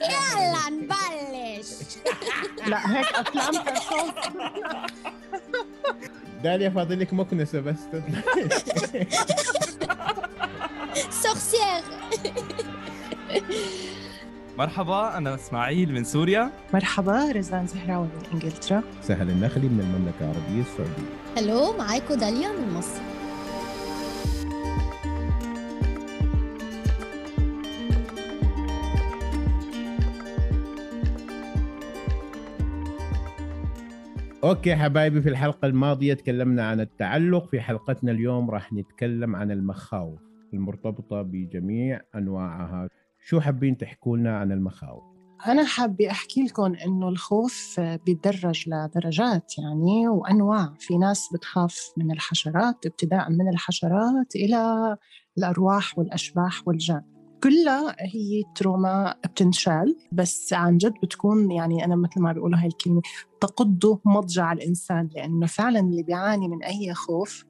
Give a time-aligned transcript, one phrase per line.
[0.00, 1.66] يلا نبلش
[2.66, 3.52] لا هيك افلام
[6.42, 7.76] داليا فاضل لك مكنسة بس.
[7.92, 8.22] تطلع
[11.10, 11.82] سورسيير
[14.58, 16.50] مرحبا أنا إسماعيل من سوريا.
[16.74, 18.82] مرحبا رزان زهراوي من إنجلترا.
[19.02, 21.12] سهل النخلي من المملكة العربية السعودية.
[21.36, 23.11] هلو معاكم داليا من مصر.
[34.52, 40.20] Okay حبايبي في الحلقة الماضية تكلمنا عن التعلق في حلقتنا اليوم راح نتكلم عن المخاوف
[40.54, 42.88] المرتبطة بجميع أنواعها.
[43.24, 45.02] شو حابين تحكوا لنا عن المخاوف؟
[45.46, 50.74] أنا حابة أحكي لكم إنه الخوف بيتدرج لدرجات يعني وأنواع.
[50.78, 54.96] في ناس بتخاف من الحشرات ابتداء من الحشرات إلى
[55.38, 57.11] الأرواح والأشباح والجان.
[57.42, 63.02] كلها هي trauma بتنشال بس عن جد بتكون يعني أنا مثل ما بيقولوا هاي الكلمة
[63.40, 67.44] تقض مضجع الإنسان لأنه فعلا اللي بيعاني من أي خوف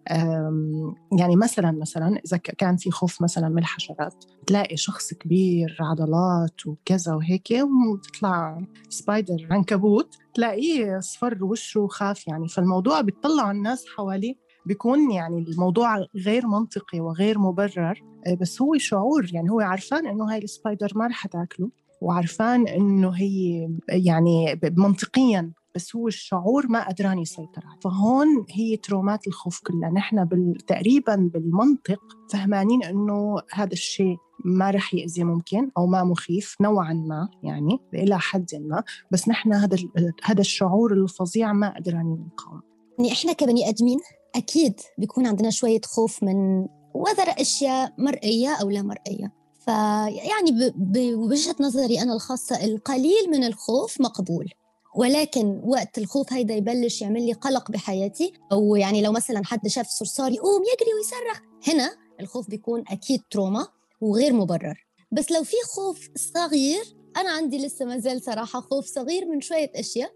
[1.19, 7.15] يعني مثلا مثلا إذا كان في خوف مثلا من الحشرات تلاقي شخص كبير عضلات وكذا
[7.15, 7.49] وهيك
[7.93, 12.49] وتطلع spider عنكبوت تلاقيه صفر وشه وخاف يعني.
[12.49, 14.35] فالموضوع بيطلع الناس حواليه
[14.67, 18.12] بيكون يعني الموضوع غير منطقي وغير مبرر.
[18.41, 21.71] بس هو شعور يعني هو عرفان إنه هاي ال spider ما رح تاكله
[22.01, 29.27] وعرفان إنه هي يعني منطقيا بس هو الشعور ما قدران يسيطر عليه فهون هي ترومات
[29.27, 29.91] الخوف كلها.
[29.91, 30.55] نحن بال...
[30.67, 32.01] تقريبا بالمنطق
[32.31, 38.19] فهمانين إنه هذا الشيء ما رح يأذي ممكن أو ما مخيف نوعا ما يعني إلى
[38.19, 38.83] حد ما.
[39.11, 39.77] بس نحن هذا
[40.25, 42.63] هذا الشعور الفظيع ما قدرانين نقاوم
[42.99, 43.99] يعني إحنا كبني آدمين
[44.35, 49.33] أكيد بيكون عندنا شوية خوف من وذر أشياء مرئية أو لا مرئية.
[49.65, 54.53] فيعني بوجهة نظري أنا الخاصة القليل من الخوف مقبول.
[54.97, 59.89] ولكن وقت الخوف هيدا يبلش يعمل لي قلق بحياتي أو يعني لو مثلا حد شاف
[59.89, 63.67] صرصار يقوم يجري ويصرخ هنا الخوف بيكون أكيد تروما
[64.01, 64.87] وغير مبرر.
[65.13, 69.73] بس لو في خوف صغير أنا عندي لسه ما زال صراحة خوف صغير من شوية
[69.77, 70.13] أشياء.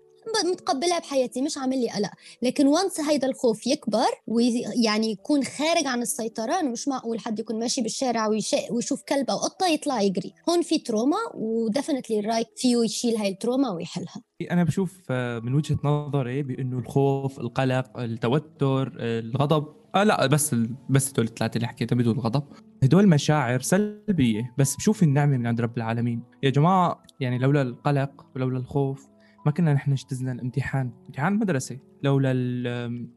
[0.53, 2.11] متقبلها بحياتي مش عامل لي قلق.
[2.43, 7.59] لكن وانس هيدا الخوف يكبر ويعني يكون خارج عن السيطرة إنه مش معقول حد يكون
[7.59, 8.29] ماشي بالشارع
[8.71, 10.33] ويشوف كلب أو قطه يطلع يجري.
[10.49, 14.23] هون في trauma و definitely الرايت فيه يشيل هاي ال trauma ويحلها.
[14.51, 20.55] أنا بشوف آه، من وجهة نظري بإنه الخوف القلق التوتر الغضب آه لا بس
[20.91, 22.43] بس هدول الثلاثة اللي حكيتها بدون الغضب
[22.83, 26.23] هدول مشاعر سلبية بس بشوف النعمة من عند رب العالمين.
[26.43, 29.07] يا جماعة يعني لولا القلق ولولا الخوف
[29.47, 30.91] ما كنا نحن اجتزنا الامتحان.
[31.07, 32.33] امتحان المدرسة لولا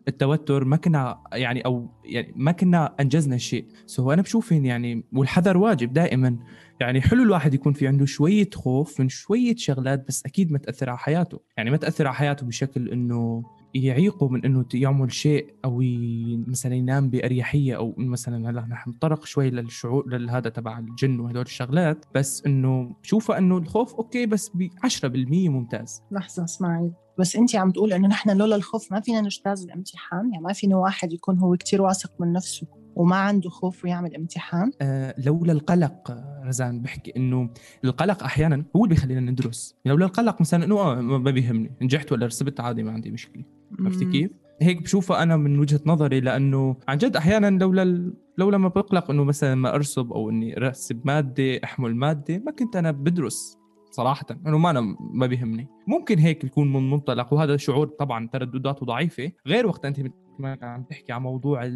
[0.07, 5.57] التوتر ما كنا يعني أو يعني ما كنا أنجزنا الشيء so أنا بشوف يعني والحذر
[5.57, 6.37] واجب دائما.
[6.79, 10.89] يعني حلو الواحد يكون في عنده شوية خوف من شوية شغلات بس أكيد ما تأثر
[10.89, 11.39] على حياته.
[11.57, 13.43] يعني ما تأثر على حياته بشكل إنه
[13.73, 15.83] يعيقه من إنه يعمل شيء أو
[16.47, 22.05] مثلا ينام بأريحية أو مثلا هلا نحن نتطرق شوي للشعور لهذا تبع الجن وهدول الشغلات
[22.15, 26.01] بس إنه بشوفها إنه الخوف أوكي بس ب 10% ممتاز.
[26.11, 26.91] لحظة اسمعي.
[27.19, 30.75] بس انت عم تقول إنه نحن لولا الخوف ما فينا نجتاز الامتحان يعني ما فينا
[30.75, 36.17] واحد يكون هو كتير واثق من نفسه وما عنده خوف ويعمل امتحان؟ آه لولا القلق
[36.43, 37.49] رزان بحكي إنه
[37.83, 39.75] القلق أحيانا هو اللي بيخلينا ندرس.
[39.85, 43.43] لولا القلق مثلا إنه آه ما بيهمني نجحت ولا رسبت عادي ما عندي مشكلة.
[43.79, 44.31] عرفتي كيف؟
[44.61, 48.13] هيك بشوفها أنا من وجهة نظري لأنه عن جد أحيانا لولا.
[48.37, 52.75] لولا ما بقلق إنه مثلا ما أرسب أو إني ارسب مادة أحمل مادة ما كنت
[52.75, 53.57] أنا بدرس
[53.91, 58.85] صراحة إنه ما أنا ما بيهمني ممكن هيك يكون من منطلق وهذا شعور طبعا تردداته
[58.85, 60.11] ضعيفة غير وقت أنت
[60.61, 61.69] عم تحكي عن موضوع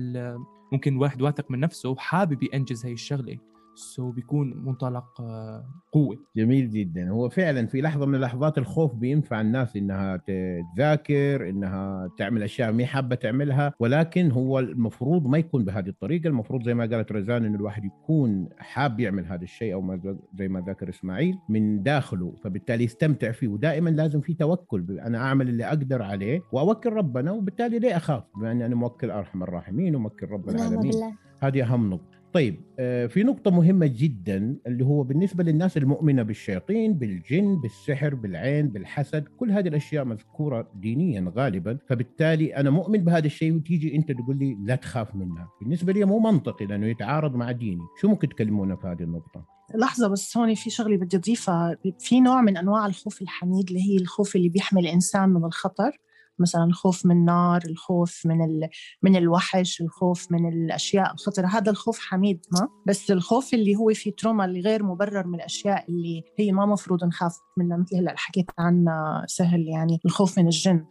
[0.71, 3.37] ممكن واحد واثق من نفسه وحابب ينجز هاي الشغلة
[3.75, 7.09] سو بيكون منطلق آه، قوه جميل جدا.
[7.09, 12.85] هو فعلا في لحظة من لحظات الخوف بينفع الناس إنها تذاكر إنها تعمل أشياء ما
[12.85, 16.27] حابة تعملها ولكن هو المفروض ما يكون بهذه الطريقة.
[16.27, 20.47] المفروض زي ما قالت رزان انه الواحد يكون حاب يعمل هذا الشيء أو ما زي
[20.47, 22.33] ما ذكر إسماعيل من داخله.
[22.43, 23.47] فبالتالي يستمتع فيه.
[23.47, 24.99] ودائما لازم في توكل.
[24.99, 29.43] أنا أعمل اللي أقدر عليه وأوكل ربنا وبالتالي ليه أخاف؟ بما اني أنا موكل أرحم
[29.43, 30.93] الراحمين وموكل رب نعم العالمين.
[31.39, 32.12] هذه أهم نقطة.
[32.33, 38.67] طيب آه، في نقطة مهمة جدا اللي هو بالنسبة للناس المؤمنة بالشياطين بالجن بالسحر بالعين
[38.67, 41.77] بالحسد كل هذه الأشياء مذكورة دينيا غالبا.
[41.87, 45.49] فبالتالي أنا مؤمن بهذا الشيء وتيجي أنت تقول لي لا تخاف منها.
[45.61, 47.83] بالنسبة لي مو منطقي لأنه يتعارض مع ديني.
[48.01, 49.45] شو ممكن تكلمونا في هذه النقطة؟
[49.75, 51.77] لحظة بس هون في شغلة بدي أضيفها.
[51.99, 55.91] في نوع من أنواع الخوف الحميد اللي هي الخوف اللي بيحمي الإنسان من الخطر.
[56.39, 58.69] مثلا الخوف من النار الخوف من ال...
[59.03, 61.13] من الوحش الخوف من الأشياء.
[61.13, 65.35] الخطره هذا الخوف حميد ما؟ بس الخوف اللي هو في تروما اللي غير مبرر من
[65.35, 70.45] الأشياء اللي هي ما مفروض نخاف منها مثل هلأ حكيت عنها سهل يعني الخوف من
[70.45, 70.85] الجن.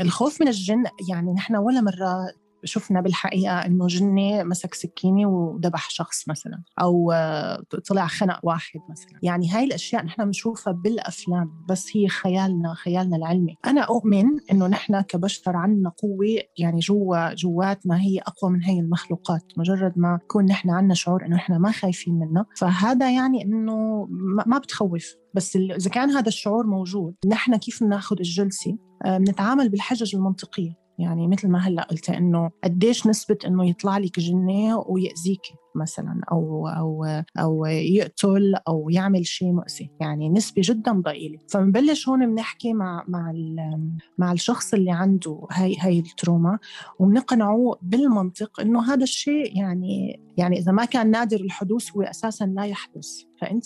[0.00, 6.28] الخوف من الجن يعني نحن ولا مرة شفنا بالحقيقة إنه جني مسك سكينة وذبح شخص
[6.28, 9.18] مثلا آه، طلع خنق واحد مثلا.
[9.22, 13.56] يعني هاي الأشياء نحن بنشوفها بالأفلام بس هي خيالنا خيالنا العلمي.
[13.66, 19.42] أنا أؤمن إنه نحن كبشر عندنا قوة يعني جوا جواتنا هي أقوى من هي المخلوقات.
[19.56, 24.06] مجرد ما يكون نحن عندنا شعور إنه نحن ما خايفين منها فهذا يعني إنه
[24.46, 25.14] ما بتخوف.
[25.34, 30.81] بس إذا كان هذا الشعور موجود نحن كيف بناخذ الجلسة؟ آه، بنتعامل بالحجج المنطقية.
[30.98, 35.42] يعني مثل ما هلأ قلت إنه قديش نسبة إنه يطلع لك جنيه ويأذيك
[35.74, 37.04] مثلا أو أو
[37.38, 39.90] أو يقتل أو يعمل شيء مؤذي.
[40.00, 41.38] يعني نسبة جدا ضئيلة.
[41.48, 43.32] فبنبلش هون بنحكي مع مع
[44.18, 46.58] مع الشخص اللي عنده هاي هاي ال trauma
[46.98, 52.64] وبنقنعه بالمنطق إنه هذا الشيء يعني يعني إذا ما كان نادر الحدوث هو أساسا لا
[52.64, 53.08] يحدث.
[53.40, 53.64] فانت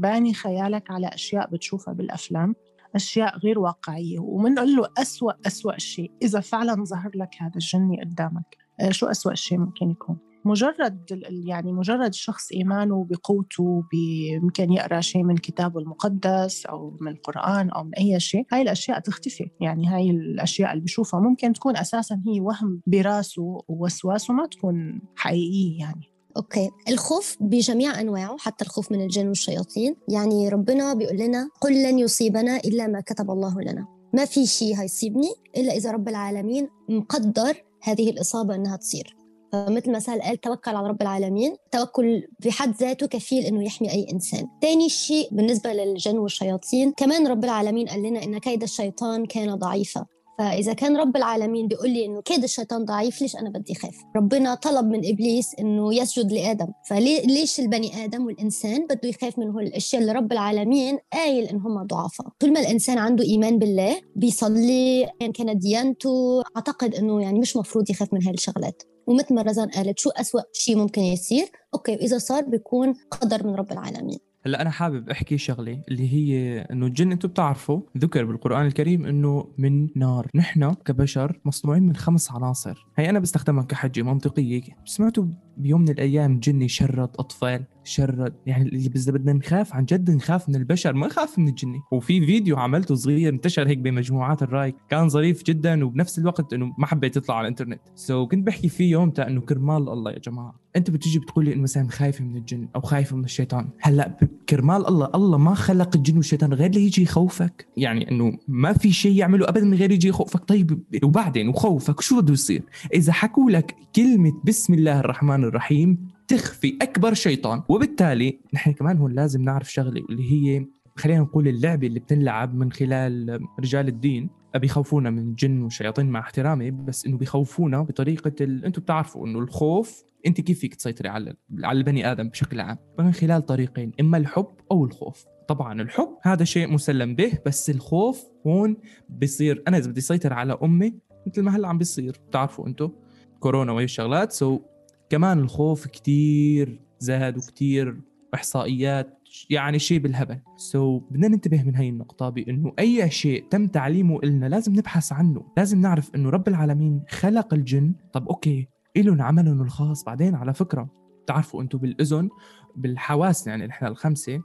[0.00, 2.54] باني خيالك على أشياء بتشوفها بالأفلام.
[2.96, 6.10] أشياء غير واقعية ومنقول له أسوأ أسوأ شيء.
[6.22, 11.72] إذا فعلا ظهر لك هذا الجني قدامك آه، شو أسوأ شيء ممكن يكون؟ مجرد يعني
[11.72, 17.94] مجرد الشخص إيمانه بقوته بيمكن يقرأ شيء من كتابه المقدس أو من القرآن أو من
[17.94, 19.50] أي شيء هاي الأشياء تختفي.
[19.60, 25.78] يعني هاي الأشياء اللي بشوفها ممكن تكون أساسا هي وهم براسه ووسواس وما تكون حقيقية
[25.80, 26.15] يعني.
[26.36, 26.70] Okay.
[26.88, 29.96] الخوف بجميع أنواعه حتى الخوف من الجن والشياطين.
[30.08, 33.86] يعني ربنا بيقول لنا قل لن يصيبنا إلا ما كتب الله لنا.
[34.12, 39.16] ما في شيء هيصيبني إلا إذا رب العالمين مقدر هذه الإصابة إنها تصير.
[39.52, 41.56] فمثل ما سهل قال توكل على رب العالمين.
[41.72, 44.46] توكل في حد ذاته كفيل إنه يحمي أي إنسان.
[44.62, 50.06] ثاني شيء بالنسبة للجن والشياطين كمان رب العالمين قال لنا إن كيد الشيطان كان ضعيفا.
[50.38, 54.54] فإذا كان رب العالمين بيقول لي إنه كيد الشيطان ضعيف ليش أنا بدي خاف ربنا
[54.54, 56.66] طلب من إبليس إنه يسجد لآدم.
[56.88, 61.82] فليش البني آدم والإنسان بده يخاف من هول الأشياء اللي رب العالمين قايل ان هم
[61.86, 66.42] ضعفاء طول ما الإنسان عنده إيمان بالله بيصلي ان يعني كانت ديانته.
[66.56, 68.82] أعتقد إنه يعني مش مفروض يخاف من هاي الشغلات.
[69.06, 73.54] ومثل ما رزان قالت شو أسوأ شيء ممكن يصير؟ okay وإذا صار بيكون قدر من
[73.54, 74.18] رب العالمين.
[74.46, 79.48] هلأ أنا حابب أحكي شغلة اللي هي إنه الجن أنتم بتعرفوا ذكر بالقرآن الكريم إنه
[79.58, 80.30] من نار.
[80.34, 82.86] نحن كبشر مصنوعين من خمس عناصر.
[82.96, 84.62] هي أنا بستخدمها كحجة منطقية.
[84.84, 85.24] سمعتوا
[85.56, 90.48] بيوم من الأيام جن يشرد أطفال شرد يعني اللي اذا بدنا نخاف عن جد نخاف
[90.48, 95.08] من البشر ما نخاف من الجني وفي فيديو عملته صغير انتشر هيك بمجموعات الراي كان
[95.08, 97.80] ظريف جدا وبنفس الوقت إنه ما حبيت يطلع على الإنترنت.
[97.94, 100.54] so كنت بحكي فيه يومتها إنه كرمال الله يا جماعة.
[100.76, 103.68] أنت بتيجي بتقول لي إنه مثلا خايفة من الجن أو خايفة من الشيطان.
[103.80, 104.16] هلأ
[104.48, 107.66] كرمال الله الله ما خلق الجن والشيطان غير ليجي يخوفك.
[107.76, 110.44] يعني إنه ما في شيء يعمله ابدا غير يجي يخوفك.
[110.44, 112.62] طيب وبعدين وخوفك شو بده يصير؟
[112.94, 117.62] إذا حكوا لك كلمة بسم الله الرحمن الرحيم تخفي أكبر شيطان.
[117.68, 120.66] وبالتالي نحن كمان هون لازم نعرف شغلة اللي هي
[120.96, 124.30] خلينا نقول اللعبة اللي بتنلعب من خلال رجال الدين.
[124.56, 128.64] بيخوفونا من الجن والشياطين مع احترامي بس إنه بيخوفونا بطريقة ال...
[128.64, 131.34] أنتم بتعرفوا إنه الخوف أنت كيف فيك تسيطري على
[131.64, 135.24] على البني آدم بشكل عام؟ من خلال طريقين إما الحب أو الخوف.
[135.48, 138.76] طبعا الحب هذا شيء مسلم به بس الخوف هون
[139.08, 139.62] بيصير.
[139.68, 140.94] أنا إذا بدي أسيطر على أمة
[141.26, 142.20] مثل ما هلأ عم بيصير.
[142.28, 142.90] بتعرفوا أنتم
[143.40, 144.60] كورونا وهي الشغلات so
[145.10, 148.00] كمان الخوف كتير زاد وكتير
[148.34, 149.18] إحصائيات
[149.50, 150.38] يعني شيء بالهبل.
[150.56, 155.12] so so, بدنا ننتبه من هاي النقطة بأنه أي شيء تم تعليمه إلنا لازم نبحث
[155.12, 155.52] عنه.
[155.56, 157.94] لازم نعرف أنه رب العالمين خلق الجن.
[158.12, 160.04] طب okay إلهم عملهم الخاص.
[160.04, 160.90] بعدين على فكرة
[161.26, 162.28] تعرفوا أنتم بالأذن
[162.76, 164.40] بالحواس يعني نحن الخمسة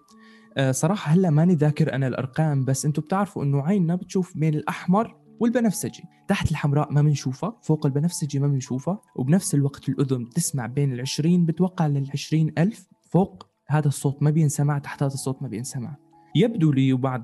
[0.58, 5.16] آه صراحة هلأ ماني ذاكر أنا الأرقام بس أنتم بتعرفوا أنه عيننا بتشوف بين الأحمر
[5.42, 6.04] والبنفسجي.
[6.28, 11.88] تحت الحمراء ما بنشوفها فوق البنفسجي ما بنشوفها وبنفس الوقت الأذن بتسمع بين العشرين بتوقع
[11.88, 15.96] للعشرين ألف فوق هذا الصوت ما بينسمع تحت هذا الصوت ما بينسمع.
[16.36, 17.24] يبدو لي وبعد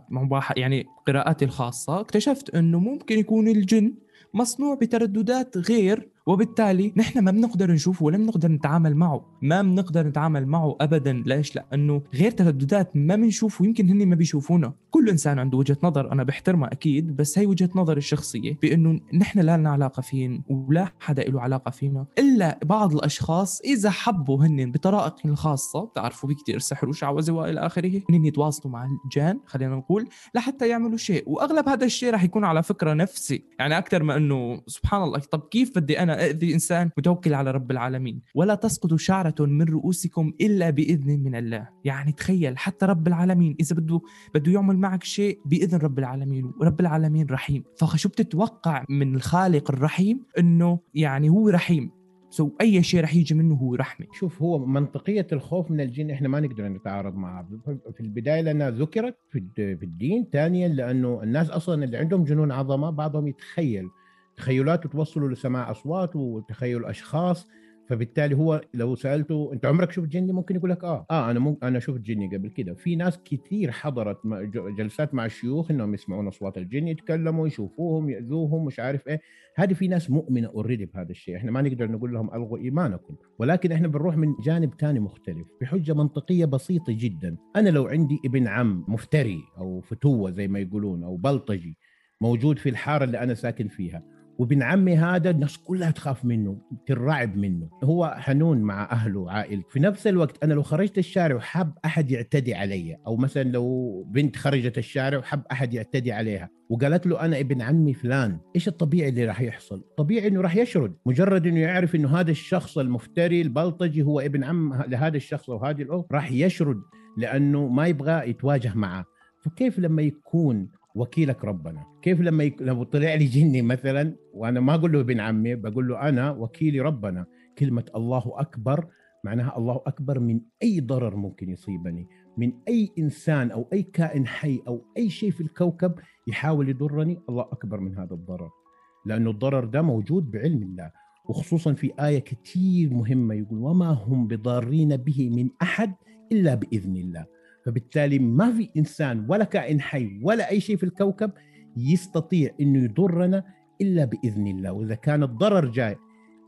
[0.57, 3.93] يعني قراءاتي الخاصة اكتشفت أنه ممكن يكون الجن
[4.33, 9.25] مصنوع بترددات غير وبالتالي نحن ما بنقدر نشوفه ولا بنقدر نتعامل معه.
[9.41, 11.23] ما بنقدر نتعامل معه ابدا.
[11.25, 14.73] ليش؟ لأنه غير ترددات ما بنشوفه يمكن هن ما بيشوفونا.
[14.91, 19.39] كل إنسان عنده وجهة نظر أنا بحترمها أكيد بس هي وجهة نظري الشخصية بأنه نحن
[19.39, 22.05] لا لنا علاقة فين ولا حدا له علاقة فينا.
[22.19, 28.01] إلا بعض الأشخاص إذا حبوا هن بطرائقهم الخاصة بتعرفوا بكثير سحر وشعوذه والى آخره.
[28.09, 31.23] هن يتواصلوا مع الجان خلينا نقول لحتى يعملوا شيء.
[31.27, 33.43] وأغلب هذا الشيء راح يكون على فكرة نفسي.
[33.59, 37.71] يعني أكثر بما إنه سبحان الله طب كيف بدي أنا اذي انسان متوكل على رب
[37.71, 38.21] العالمين.
[38.35, 41.69] ولا تسقط شعرة من رؤوسكم إلا بإذن من الله.
[41.85, 44.01] يعني تخيل حتى رب العالمين إذا بده
[44.35, 46.51] بده يعمل معك شيء بإذن رب العالمين.
[46.59, 47.63] ورب العالمين رحيم.
[47.79, 51.91] فشو بتتوقع من الخالق الرحيم؟ إنه يعني هو رحيم.
[52.29, 54.07] سو أي شيء رح يجي منه هو رحمة.
[54.13, 57.47] شوف هو منطقية الخوف من الجن إحنا ما نقدر نتعارض معها.
[57.93, 63.27] في البداية لأنها ذكرت في الدين ثانيا لأنه الناس أصلا اللي عندهم جنون عظمة بعضهم
[63.27, 63.89] يتخيل
[64.37, 67.47] تخيلات توصلوا لسماع أصوات وتخيل أشخاص
[67.87, 71.05] فبالتالي هو لو سألته أنت عمرك شفت جني؟ ممكن يقول لك آه.
[71.11, 72.73] آه أنا ممكن أنا شفت جني قبل كده.
[72.73, 74.17] في ناس كثير حضرت
[74.77, 79.21] جلسات مع الشيوخ إنهم يسمعون أصوات الجن يتكلموا يشوفوهم يأذوهم مش عارف إيه.
[79.55, 81.37] هذه في ناس مؤمنة اوريدي بهذا الشيء.
[81.37, 83.15] إحنا ما نقدر نقول لهم ألغوا إيمانكم.
[83.39, 87.37] ولكن إحنا بنروح من جانب ثاني مختلف بحجة منطقية بسيطة جدا.
[87.55, 91.77] أنا لو عندي ابن عم مفتري أو فتوة زي ما يقولون أو بلطجي
[92.21, 97.37] موجود في الحارة اللي أنا ساكن فيها وابن عمي هذا الناس كلها تخاف منه ترعب
[97.37, 97.69] منه.
[97.83, 102.55] هو حنون مع أهله وعائلته في نفس الوقت أنا لو خرجت الشارع وحاب أحد يعتدي
[102.55, 107.61] علي أو مثلا لو بنت خرجت الشارع وحب أحد يعتدي عليها وقالت له أنا ابن
[107.61, 110.93] عمي فلان إيش الطبيعي اللي راح يحصل؟ طبيعي إنه راح يشرد.
[111.05, 115.81] مجرد إنه يعرف إنه هذا الشخص المفتري البلطجي هو ابن عم لهذا الشخص أو هذه
[115.81, 116.81] الاخت راح يشرد
[117.17, 119.05] لأنه ما يبغى يتواجه معه.
[119.43, 120.67] فكيف لما يكون
[120.97, 121.83] وكيلك ربنا.
[122.01, 122.61] كيف لما يك...
[122.61, 126.81] لو طلع لي جني مثلا وأنا ما أقول له ابن عمي بقول له أنا وكيلي
[126.81, 127.25] ربنا.
[127.57, 128.87] كلمة الله أكبر
[129.25, 132.07] معناها الله أكبر من أي ضرر ممكن يصيبني.
[132.37, 135.93] من أي إنسان أو أي كائن حي أو أي شيء في الكوكب
[136.27, 138.49] يحاول يضرني الله أكبر من هذا الضرر.
[139.05, 140.91] لأنه الضرر ده موجود بعلم الله.
[141.29, 145.93] وخصوصا في آية كثير مهمة يقول وما هم بضارين به من أحد
[146.31, 147.25] إلا بإذن الله.
[147.67, 151.31] فبالتالي ما في إنسان ولا كائن حي ولا أي شيء في الكوكب
[151.77, 153.43] يستطيع إنه يضرنا
[153.81, 154.71] إلا بإذن الله.
[154.71, 155.95] وإذا كان الضرر جاي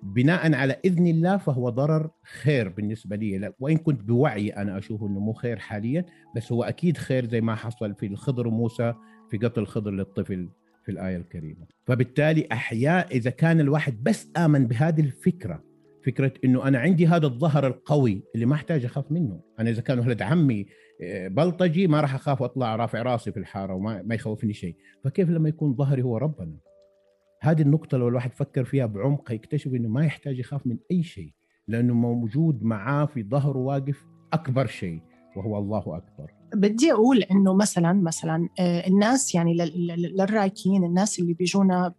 [0.03, 2.09] بناء على إذن الله فهو ضرر
[2.41, 3.53] خير بالنسبة لي.
[3.59, 7.55] وإن كنت بوعي أنا أشوف إنه مو خير حاليا بس هو أكيد خير زي ما
[7.55, 8.93] حصل في الخضر وموسى
[9.29, 10.49] في قتل الخضر للطفل
[10.85, 11.65] في الآية الكريمة.
[11.85, 15.69] فبالتالي أحياء إذا كان الواحد بس آمن بهذه الفكرة
[16.05, 19.41] فكرة إنه أنا عندي هذا الظهر القوي اللي ما أحتاج أخاف منه.
[19.59, 20.65] أنا إذا كان ولد عمي
[21.27, 24.75] بلطجي ما راح أخاف واطلع رافع راسي في الحارة وما ما يخوفني شيء.
[25.03, 26.57] فكيف لما يكون ظهري هو ربنا؟
[27.41, 31.33] هذه النقطة لو الواحد فكر فيها بعمق يكتشف إنه ما يحتاج يخاف من أي شيء
[31.67, 35.01] لأنه موجود معاه في ظهره واقف أكبر شيء
[35.35, 36.38] وهو الله أكبر.
[36.55, 39.53] بدي أقول إنه مثلا مثلا آه، الناس يعني
[39.97, 41.93] للرايكين الناس اللي بيجونا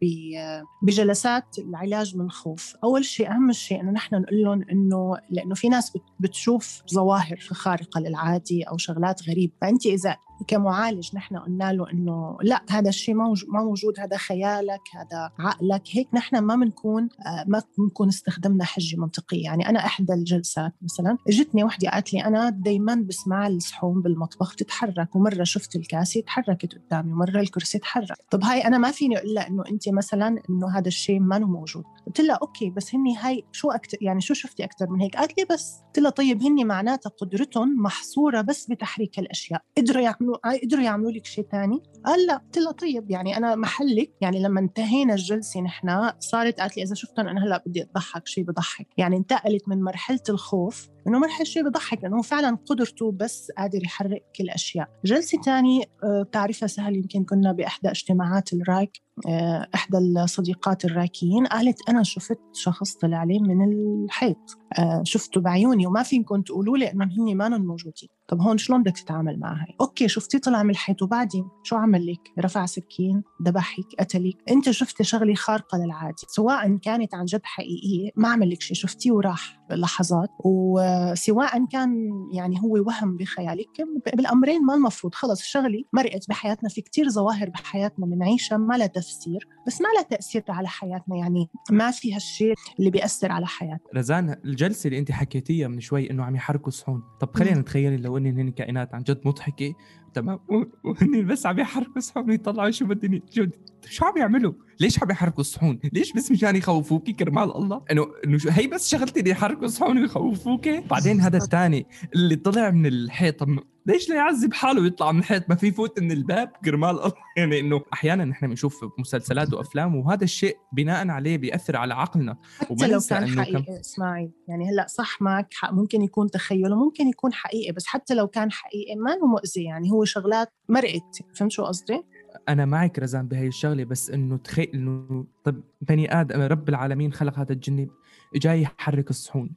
[0.83, 5.69] بجلسات العلاج من الخوف أول شيء أهم شيء إنه نحن نقول لهم إنه لأنه في
[5.69, 9.53] ناس بتشوف ظواهر خارقة للعادي أو شغلات غريبة.
[9.61, 10.17] فأنت إذا
[10.47, 15.83] كمعالج نحن قلنا له إنه لا هذا الشيء ما موجود هذا خيالك هذا عقلك.
[15.91, 19.45] هيك نحن ما بنكون آه، ما بنكون استخدمنا حجة منطقية.
[19.45, 24.40] يعني أنا إحدى الجلسات مثلا إجتني وحدة قالت لي أنا دائما بسمع الصحون بالمطبخ.
[24.49, 28.17] تتحرك ومرة شفت الكاسه تحركت قدامي ومرة الكرسي تحرك.
[28.31, 31.85] طب هاي أنا ما فيني أقول لها إنه انت مثلا إنه هذا الشيء ما موجود.
[32.07, 35.39] قلت لها okay بس هني هاي شو أكتر يعني شو شفتي أكثر من هيك؟ قالت
[35.39, 35.81] لي بس.
[35.87, 39.63] قلت لها طيب هني معناتها قدرتهم محصورة بس بتحريك الأشياء.
[39.79, 42.37] قدروا يعملوا قدروا يعملوا لك شيء ثاني قال لا.
[42.37, 46.95] قلت لها طيب يعني أنا محلك يعني لما انتهينا الجلسة نحن صارت قالت لي إذا
[46.95, 48.87] شفتهم أنا هلأ بدي أضحك شيء بضحك.
[48.99, 54.25] يعني انتقلت من مرحلة الخوف إنه مرحله شيء بضحك لأنه فعلا قدرته بس قادر يحرك
[54.37, 60.85] كل الاشياء جلسة ثانية آه، بتعرفها سهل يمكن كنا بإحدى اجتماعات الرايك آه، إحدى الصديقات
[60.85, 63.73] الراكيين قالت أنا شفت شخص طلع لي من
[64.05, 64.60] الحيط.
[65.03, 68.09] شفته بعيوني وما فيكم تقولوا لي إنهم هن ما موجودين.
[68.29, 72.21] طب هون شلون بدك تتعامل معها okay شفتي طلع من الحيط وبعدين شو عمل لك؟
[72.45, 74.37] رفع سكين ذبحك قتلك.
[74.51, 79.13] أنت شفتي شغلة خارقة للعادي سواء كانت عن جد حقيقية ما عمل لك شيء شفتيه
[79.13, 83.69] وراح لحظات وسواء كان يعني هو وهم بخيالك
[84.15, 85.15] بالأمرين ما المفروض.
[85.15, 86.69] خلص الشغله مرقت بحياتنا.
[86.69, 91.17] في كتير ظواهر بحياتنا بنعيشها ما لها تفسير بس ما لها تأثير على حياتنا.
[91.17, 93.89] يعني ما في هالشيء اللي بيأثر على حياتنا.
[93.95, 98.17] رزان الجلسة اللي انت حكيتيها من شوي إنه عم يحركوا صحون طب خلينا نتخيل لو
[98.17, 99.75] انهن هن كائنات عن جد مضحكة
[100.15, 100.41] تمام.
[100.85, 103.47] وهن بس عم يحركوا صحون ويطلعوا شو بدهم شو
[103.89, 108.39] شو عم يعملوا؟ ليش عم يحركوا الصحون؟ ليش بس مشان يخوفوكي كرمال الله؟ انه إنه
[108.49, 113.47] هي بس شغلتي اللي يحركوا الصحون ويخوفوكي؟ بعدين هذا الثاني اللي طلع من الحيط.
[113.87, 116.53] ليش لا يعذب حاله ويطلع من الحيط؟ ما في يفوت من الباب.
[116.65, 117.13] كرمال الله.
[117.37, 122.37] يعني إنه أحيانا نحن بنشوف مسلسلات وأفلام وهذا الشيء بناء عليه بيأثر على عقلنا.
[122.61, 123.73] حتى لو كان حقيقي كم...
[123.73, 124.31] إسماعيل.
[124.49, 128.53] يعني هلأ صح معك حق ممكن يكون تخيل وممكن يكون حقيقي بس حتى لو كان
[128.53, 129.91] حقيقي ما هو مؤذي يعني.
[129.91, 131.19] هو شغلات مرقت.
[131.35, 132.03] فهمت شو قصدي؟
[132.49, 137.39] أنا معك رزان بهي الشغلة بس إنه تخيل إنه طب بني آدم رب العالمين خلق
[137.39, 137.89] هذا الجن
[138.35, 139.51] جاي يحرك الصحون.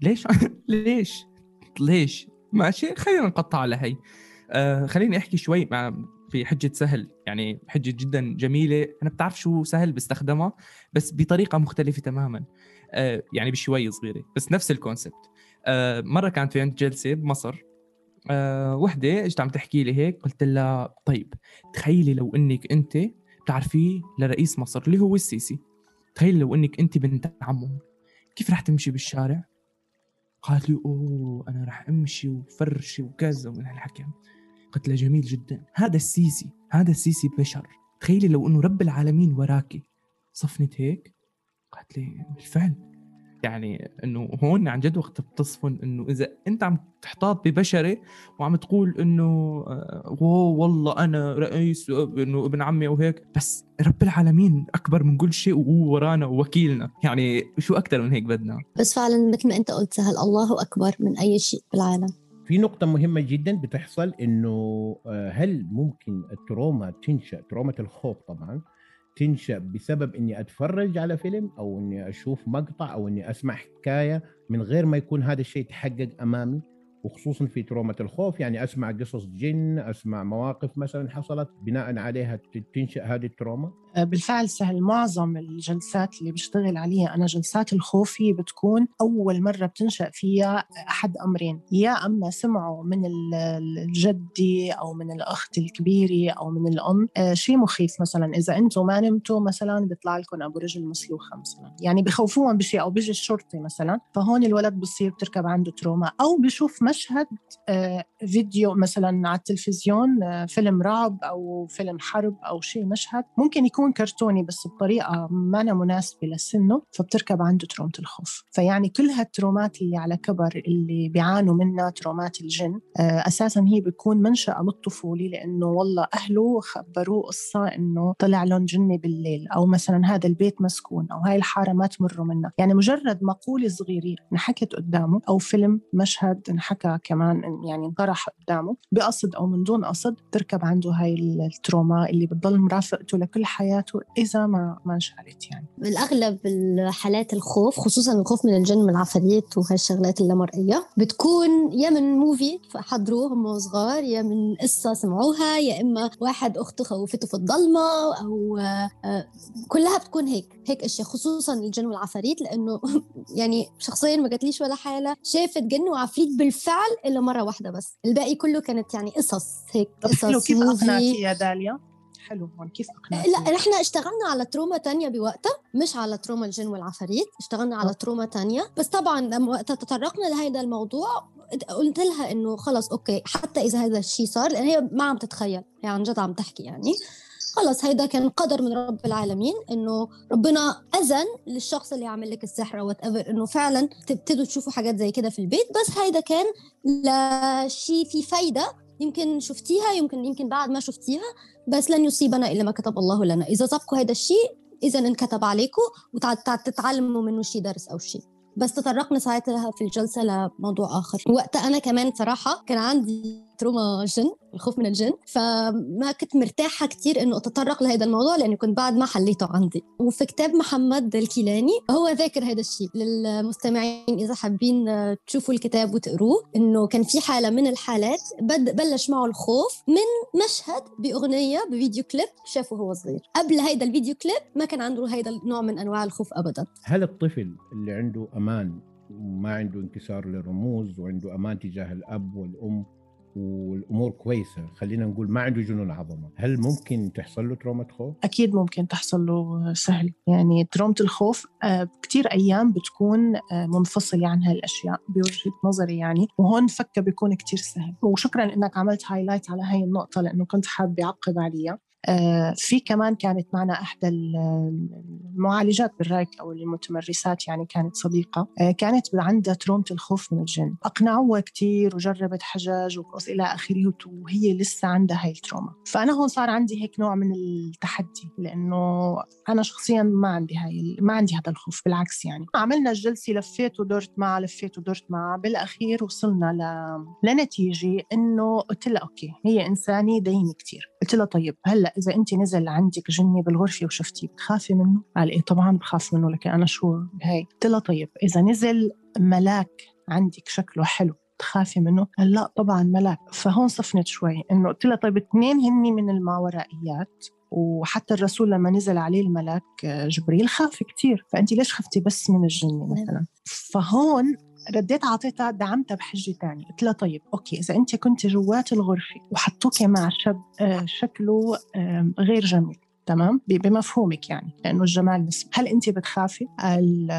[0.00, 0.26] ليش؟
[0.68, 1.26] ليش؟
[1.80, 3.96] ليش؟ ماشي خلينا نقطع على هي
[4.50, 5.94] آه خليني أحكي شوي مع
[6.30, 7.10] في حجة سهل.
[7.26, 8.86] يعني حجة جدا جميلة.
[9.02, 10.52] أنا بتعرف شو سهل بستخدمها؟
[10.92, 12.44] بس بطريقة مختلفة تماما.
[12.92, 15.30] آه يعني بشوي صغيرة بس نفس الكونسبت.
[15.66, 17.69] آه مرة كانت في عند جلسة بمصر.
[18.30, 21.34] آه وحدة اجت عم تحكي لي هيك؟ قلت لها طيب
[21.74, 22.98] تخيلي لو إنك أنت
[23.44, 25.58] بتعرفيه لرئيس مصر اللي هو السيسي.
[26.14, 27.78] تخيلي لو إنك أنت بنت عمه.
[28.36, 29.44] كيف رح تمشي بالشارع؟
[30.42, 34.04] قالت لي أوه أنا رح أمشي وفرشي وكذا ومن هالحكي.
[34.72, 35.64] قلت لها جميل جدا.
[35.74, 37.66] هذا السيسي هذا السيسي بشر.
[38.00, 39.82] تخيلي لو إنه رب العالمين وراكي.
[40.32, 41.14] صفنت هيك؟
[41.72, 42.89] قالت لي بالفعل.
[43.42, 47.98] يعني إنه هون عن جد وقت بتصفن إنه إذا أنت عم تحتاط ببشري
[48.38, 55.02] وعم تقول إنه آه، والله أنا رئيس انه ابن عمي وهيك بس رب العالمين أكبر
[55.02, 56.90] من كل شيء وهو ورانا ووكيلنا.
[57.04, 60.16] يعني شو أكثر من هيك بدنا؟ بس فعلا مثل ما أنت قلت سهل.
[60.16, 62.08] الله أكبر من أي شيء بالعالم.
[62.46, 68.60] في نقطة مهمة جدا بتحصل إنه آه، هل ممكن ال trauma تنشأ trauma الخوف طبعا
[69.20, 74.62] تنشأ بسبب إني أتفرج على فيلم أو إني أشوف مقطع أو إني أسمع حكاية من
[74.62, 76.62] غير ما يكون هذا الشيء تحقق أمامي
[77.04, 78.40] وخصوصا في trauma الخوف.
[78.40, 82.38] يعني أسمع قصص جن أسمع مواقف مثلا حصلت بناء عليها
[82.74, 83.72] تنشأ هذه ال trauma.
[83.96, 84.80] بالفعل سهل.
[84.80, 91.60] معظم الجلسات اللي بشتغل عليها أنا جلسات الخوف بتكون أول مرة بتنشأ فيها أحد أمرين.
[91.72, 93.02] يا أما سمعوا من
[93.58, 98.32] الجدي أو من الأخت الكبيرة أو من الأم آه، شيء مخيف مثلا.
[98.34, 101.76] إذا أنتم ما نمتوا مثلا بيطلع لكم أبو رجل مسلوخة مثلا.
[101.80, 106.10] يعني بخوفوهم بشيء أو بيجي الشرطي مثلا فهون الولد بصير بتركب عنده trauma.
[106.20, 107.26] أو بشوف مشهد
[107.68, 113.24] آه، فيديو مثلا على التلفزيون فيلم رعب أو فيلم حرب أو شيء مشهد.
[113.38, 118.44] ممكن يكون بيكون كرتوني بس بطريقة ما ما مناسبة لسنه فبتركب عنده ترومة الخوف.
[118.52, 124.16] فيعني كل هالترومات اللي على كبر اللي بيعانوا منها ترومات الجن آه، أساسا هي بيكون
[124.16, 130.26] منشأ بالطفولة لأنه والله أهله خبروه قصة إنه طلع لهم جني بالليل أو مثلا هذا
[130.26, 132.52] البيت مسكون أو هاي الحارة ما تمروا منها.
[132.58, 139.34] يعني مجرد مقولة صغيرة انحكت قدامه أو فيلم مشهد انحكى كمان يعني انطرح قدامه بقصد
[139.34, 143.69] أو من دون قصد تركب عنده هاي ال trauma اللي بتضل مرافقته لكل حياته.
[143.70, 149.58] حياته إذا ما ما انشالت يعني بالأغلب الحالات الخوف خصوصا الخوف من الجن من العفاريت
[149.58, 156.10] وهالشغلات اللامرئية بتكون يا من movie حضروه هم صغار يا من قصة سمعوها يا إما
[156.20, 159.26] واحد أخته خوفته في الضلمة أو آه،
[159.68, 162.80] كلها بتكون هيك هيك أشياء خصوصا الجن والعفاريت لأنه
[163.40, 168.34] يعني شخصيا ما قالتليش ولا حالة شافت جن وعفريت بالفعل إلا مرة واحدة بس الباقي
[168.34, 171.89] كله كانت يعني قصص هيك قصص كيف أقنعتي يا داليا؟
[172.30, 176.66] حلو هون كيف اقنعتي؟ لا إحنا اشتغلنا على trauma تانية بوقتها مش على trauma الجن
[176.66, 178.70] والعفاريت اشتغلنا على trauma تانية.
[178.76, 181.08] بس طبعا لما وقتها تطرقنا لهذا الموضوع
[181.68, 185.62] قلت لها إنه خلص okay حتى إذا هذا الشيء صار لأن هي ما عم تتخيل
[185.84, 186.94] هي عن جد عم تحكي يعني.
[187.54, 192.80] خلص هيدا كان قدر من رب العالمين إنه ربنا أذن للشخص اللي عامل لك السحر
[192.80, 195.66] whatever إنه فعلا تبتدوا تشوفوا حاجات زي كده في البيت.
[195.70, 196.46] بس هيدا كان
[196.84, 201.22] لشيء في فايدة يمكن شفتيها يمكن يمكن بعد ما شفتيها
[201.68, 203.44] بس لن يصيبنا إلا ما كتب الله لنا.
[203.46, 205.82] إذا سبقوا هذا الشيء إذا انكتب عليكم
[206.14, 208.22] وتتعلموا منه شيء درس أو شيء.
[208.56, 211.22] بس تطرقنا ساعتها في الجلسة لموضوع آخر.
[211.28, 215.12] وقتها أنا كمان صراحة كان عندي trauma جن الخوف من الجن.
[215.26, 219.84] فما كنت مرتاحة كتير إنه أتطرق لهذا الموضوع لأنه كنت بعد ما حليته عندي.
[219.98, 224.84] وفي كتاب محمد الكيلاني هو ذاكر هذا الشيء للمستمعين إذا حابين
[225.26, 228.20] تشوفوا الكتاب وتقروه إنه كان في حالة من الحالات
[228.74, 233.20] بلش معه الخوف من مشهد بأغنية ب video clip شافه هو صغير.
[233.36, 236.66] قبل هيدا ال video clip ما كان عنده هيدا النوع من أنواع الخوف أبدا.
[236.84, 242.84] هل الطفل اللي عنده أمان وما عنده انكسار للرموز وعنده أمان تجاه الأب والأم
[243.36, 244.66] والأمور كويسة.
[244.74, 246.30] خلينا نقول ما عنده جنون عظمة.
[246.36, 250.12] هل ممكن تحصل له trauma خوف أكيد ممكن تحصل له سهل.
[250.26, 256.28] يعني trauma الخوف آه، كثير أيام بتكون آه، منفصلة عن هالأشياء بوجهة نظري يعني.
[256.38, 257.94] وهون فكه بيكون كثير سهل.
[258.02, 261.72] وشكرا إنك عملت highlight على هاي النقطة لأنه كنت حابة أعقب عليها.
[261.72, 261.89] آه،
[262.56, 268.48] في كمان كانت معنا إحدى المعالجات بالريكي أو المتمرسات يعني كانت صديقة.
[268.60, 270.76] آه، كانت عندها trauma الخوف من الجن.
[270.84, 275.74] أقنعوها كثير وجربت حجج وقص إلى آخره وهي لسه عندها هاي ال trauma.
[275.86, 279.16] فأنا هون صار عندي هيك نوع من التحدي لأنه
[279.48, 282.46] أنا شخصيا ما عندي هاي ما عندي هذا الخوف بالعكس يعني.
[282.54, 285.36] عملنا الجلسة لفيت ودرت معها لفيت ودرت معها.
[285.36, 287.28] بالأخير وصلنا ل...
[287.28, 292.34] لنتيجة إنه قلت لها okay هي إنسانة دينة كثير قلت لها طيب هلأ إذا انت
[292.34, 297.00] نزل عندك جني بالغرفة وشفتيه بتخافي منه؟ قال إيه طبعا بخاف منه لكن أنا شو
[297.22, 302.82] هي قلت لها طيب إذا نزل ملاك عندك شكله حلو تخافي منه؟ قال لا طبعا
[302.82, 303.18] ملاك.
[303.32, 308.98] فهون صفنت شوي إنه قلت لها طيب اثنين هني من الماورائيات وحتى الرسول لما نزل
[308.98, 314.36] عليه الملاك جبريل خاف كثير فانت ليش خفتي بس من الجن مثلا؟ فهون
[314.76, 316.66] رديت عطيتها دعمتها بحجة تانية.
[316.66, 321.56] قلت لها طيب أوكي إذا أنت كنت جوات الغرفة وحطوك مع شاب آه، شكله
[322.18, 327.10] غير جميل تمام؟ بمفهومك يعني لأنه الجمال نسبي هل أنت بتخافي؟ قال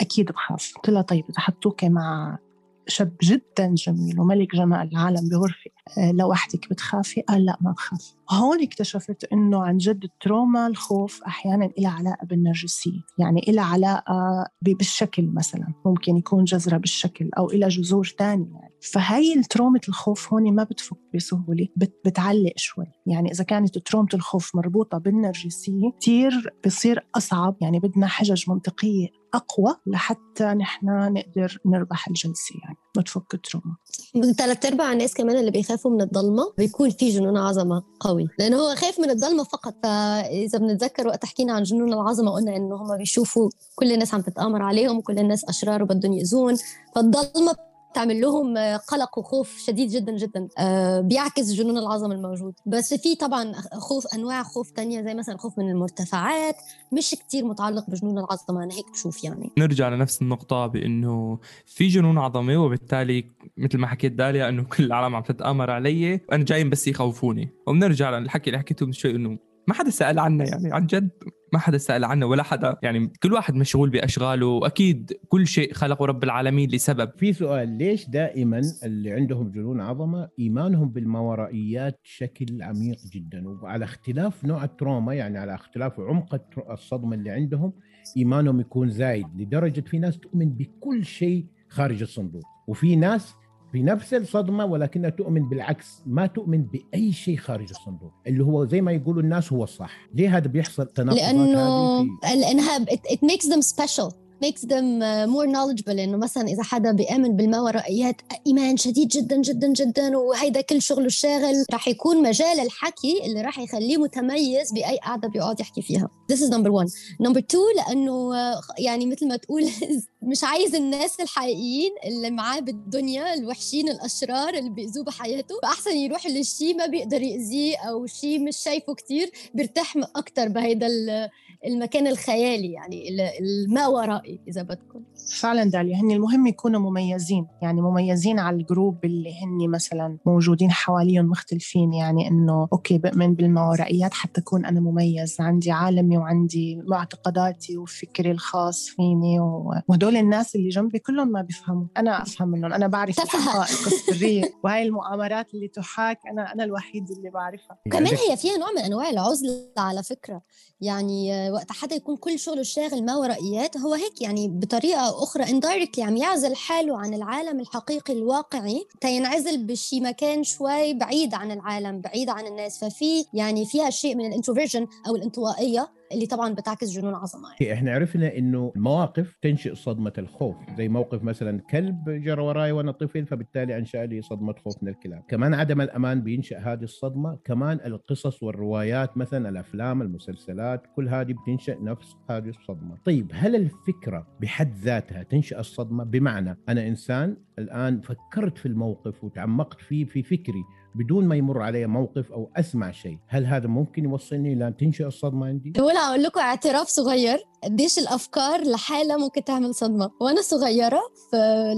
[0.00, 0.72] أكيد بخاف.
[0.76, 2.38] قلت لها طيب إذا حطوك مع
[2.86, 5.70] شاب جدا جميل وملك جمال العالم بغرفة.
[5.98, 8.14] آه، لوحدك بتخافي؟ قال لا ما بخاف.
[8.30, 13.00] هون اكتشفت إنه عن جد التروما الخوف أحيانا لها علاقة بالنرجسية.
[13.18, 15.74] يعني لها علاقة بالشكل مثلا.
[15.86, 18.72] ممكن يكون جذرة بالشكل أو لها جذور ثانية يعني.
[18.92, 22.86] فهي الترومة الخوف هون ما بتفك بسهولة بت بتعلق شوي.
[23.06, 27.56] يعني إذا كانت ترومة الخوف مربوطة بالنرجسية كثير بصير أصعب.
[27.60, 29.21] يعني بدنا حجج منطقية.
[29.34, 33.76] أقوى لحتى نحن نقدر نربح الجلسة يعني وتفك التروما
[34.38, 38.74] ثلاث أرباع الناس كمان اللي بيخافوا من الضلمة بيكون في جنون عظمة قوي لأنه هو
[38.74, 39.74] خايف من الضلمة فقط.
[39.82, 44.62] فإذا بنتذكر وقت حكينا عن جنون العظمة قلنا إنه هم بيشوفوا كل الناس عم تتآمر
[44.62, 46.56] عليهم وكل الناس أشرار وبدهم يأذون.
[46.94, 50.48] فالضلمة تعمل لهم قلق وخوف شديد جدا جدا.
[50.58, 52.54] آه، بيعكس جنون العظمه الموجود.
[52.66, 56.56] بس في طبعا خوف أنواع خوف تانية زي مثلا خوف من المرتفعات
[56.92, 59.50] مش كتير متعلق بجنون العظمه أنا هيك بشوف يعني.
[59.58, 63.24] نرجع لنفس النقطة بإنه في جنون عظمه وبالتالي
[63.56, 67.48] مثل ما حكيت داليا إنه كل العالم عم تتآمر علي وأنا جايين بس يخوفوني.
[67.66, 71.10] وبنرجع للحكي اللي حكيته من شوي إنه ما حدا سأل عنا يعني عن جد
[71.52, 72.76] ما حدا سأل عنا ولا حدا.
[72.82, 74.46] يعني كل واحد مشغول بأشغاله.
[74.46, 77.10] وأكيد كل شيء خلقه رب العالمين لسبب.
[77.16, 84.44] في سؤال ليش دائما اللي عندهم جنون عظمة إيمانهم بالماورائيات بشكل عميق جدا؟ وعلى اختلاف
[84.44, 87.72] نوع التروما يعني على اختلاف عمق الصدمة اللي عندهم
[88.16, 92.42] إيمانهم يكون زايد لدرجة في ناس تؤمن بكل شيء خارج الصندوق.
[92.66, 93.34] وفي ناس
[93.72, 98.12] بنفس الصدمة ولكنها تؤمن بالعكس ما تؤمن بأي شيء خارج الصندوق.
[98.26, 100.08] اللي هو زي ما يقولوا الناس هو الصح.
[100.14, 104.21] ليه هذا بيحصل تناقضات لأنه لأنها it, it makes them special.
[104.42, 105.98] Makes them uh, more knowledgeable.
[105.98, 111.64] إنه مثلا إذا حدا بيآمن بالماورائيات إيمان شديد جدا جدا جدا وهيدا كل شغله الشاغل.
[111.72, 116.08] رح يكون مجال الحكي اللي رح يخليه متميز بأي قعده بيقعد يحكي فيها.
[116.32, 116.88] This is number one.
[117.26, 118.32] Number two لأنه
[118.78, 119.64] يعني مثل ما تقول
[120.30, 125.54] مش عايز الناس الحقيقيين اللي معاه بالدنيا الوحشين الأشرار اللي بيأذوه بحياته.
[125.62, 130.88] فأحسن يروح للشيء ما بيقدر يأذيه أو شيء مش شايفه كتير بيرتاح أكثر بهيدا
[131.66, 133.16] المكان الخيالي يعني
[134.48, 135.00] إذا بدكم.
[135.40, 141.24] فعلا داليا هن المهم يكونوا مميزين يعني مميزين على الجروب اللي هن مثلا موجودين حواليهم
[141.26, 148.30] مختلفين يعني إنه okay بؤمن بالماورائيات حتى أكون أنا مميز عندي عالمي وعندي معتقداتي وفكري
[148.30, 149.40] الخاص فيني
[149.88, 151.86] وهدول الناس اللي جنبي كلهم ما بيفهموا.
[151.96, 157.30] أنا أفهم منهم أنا بعرف الحقائق السريه وهي المؤامرات اللي تحاك أنا أنا الوحيد اللي
[157.30, 157.78] بعرفها.
[157.92, 160.42] كمان هي فيها نوع من أنواع العزلة على فكرة.
[160.80, 165.98] يعني وقت حدا يكون كل شغله الشاغل ما ورائيات هو هيك يعني بطريقة أخرى indirectly
[165.98, 172.30] عم يعزل حاله عن العالم الحقيقي الواقعي تينعزل بشي مكان شوي بعيد عن العالم بعيد
[172.30, 172.84] عن الناس.
[172.84, 175.88] ففي يعني فيها شيء من الإنتروفيرجن أو الانطوائية.
[176.14, 177.72] اللي طبعا بتعكس جنون عظمة يعني.
[177.72, 183.26] إحنا عرفنا إنه المواقف تنشئ صدمة الخوف زي موقف مثلا كلب جرى وراي وأنا طفل
[183.26, 185.22] فبالتالي أنشأ لي صدمة خوف من الكلاب.
[185.28, 187.38] كمان عدم الأمان بينشأ هذه الصدمة.
[187.44, 192.96] كمان القصص والروايات مثلا الأفلام المسلسلات كل هذه بتنشأ نفس هذه الصدمة.
[193.04, 199.80] طيب هل الفكرة بحد ذاتها تنشأ الصدمة؟ بمعنى أنا إنسان الآن فكرت في الموقف وتعمقت
[199.80, 203.18] فيه في فكري بدون ما يمر علي موقف أو أسمع شيء.
[203.28, 207.38] هل هذا ممكن يوصلني إلى تنشئ الصدمة عندي؟ ولا أقول لكم اعتراف صغير.
[207.64, 210.10] قديش الأفكار لحالها ممكن تعمل صدمة.
[210.20, 211.00] وأنا صغيرة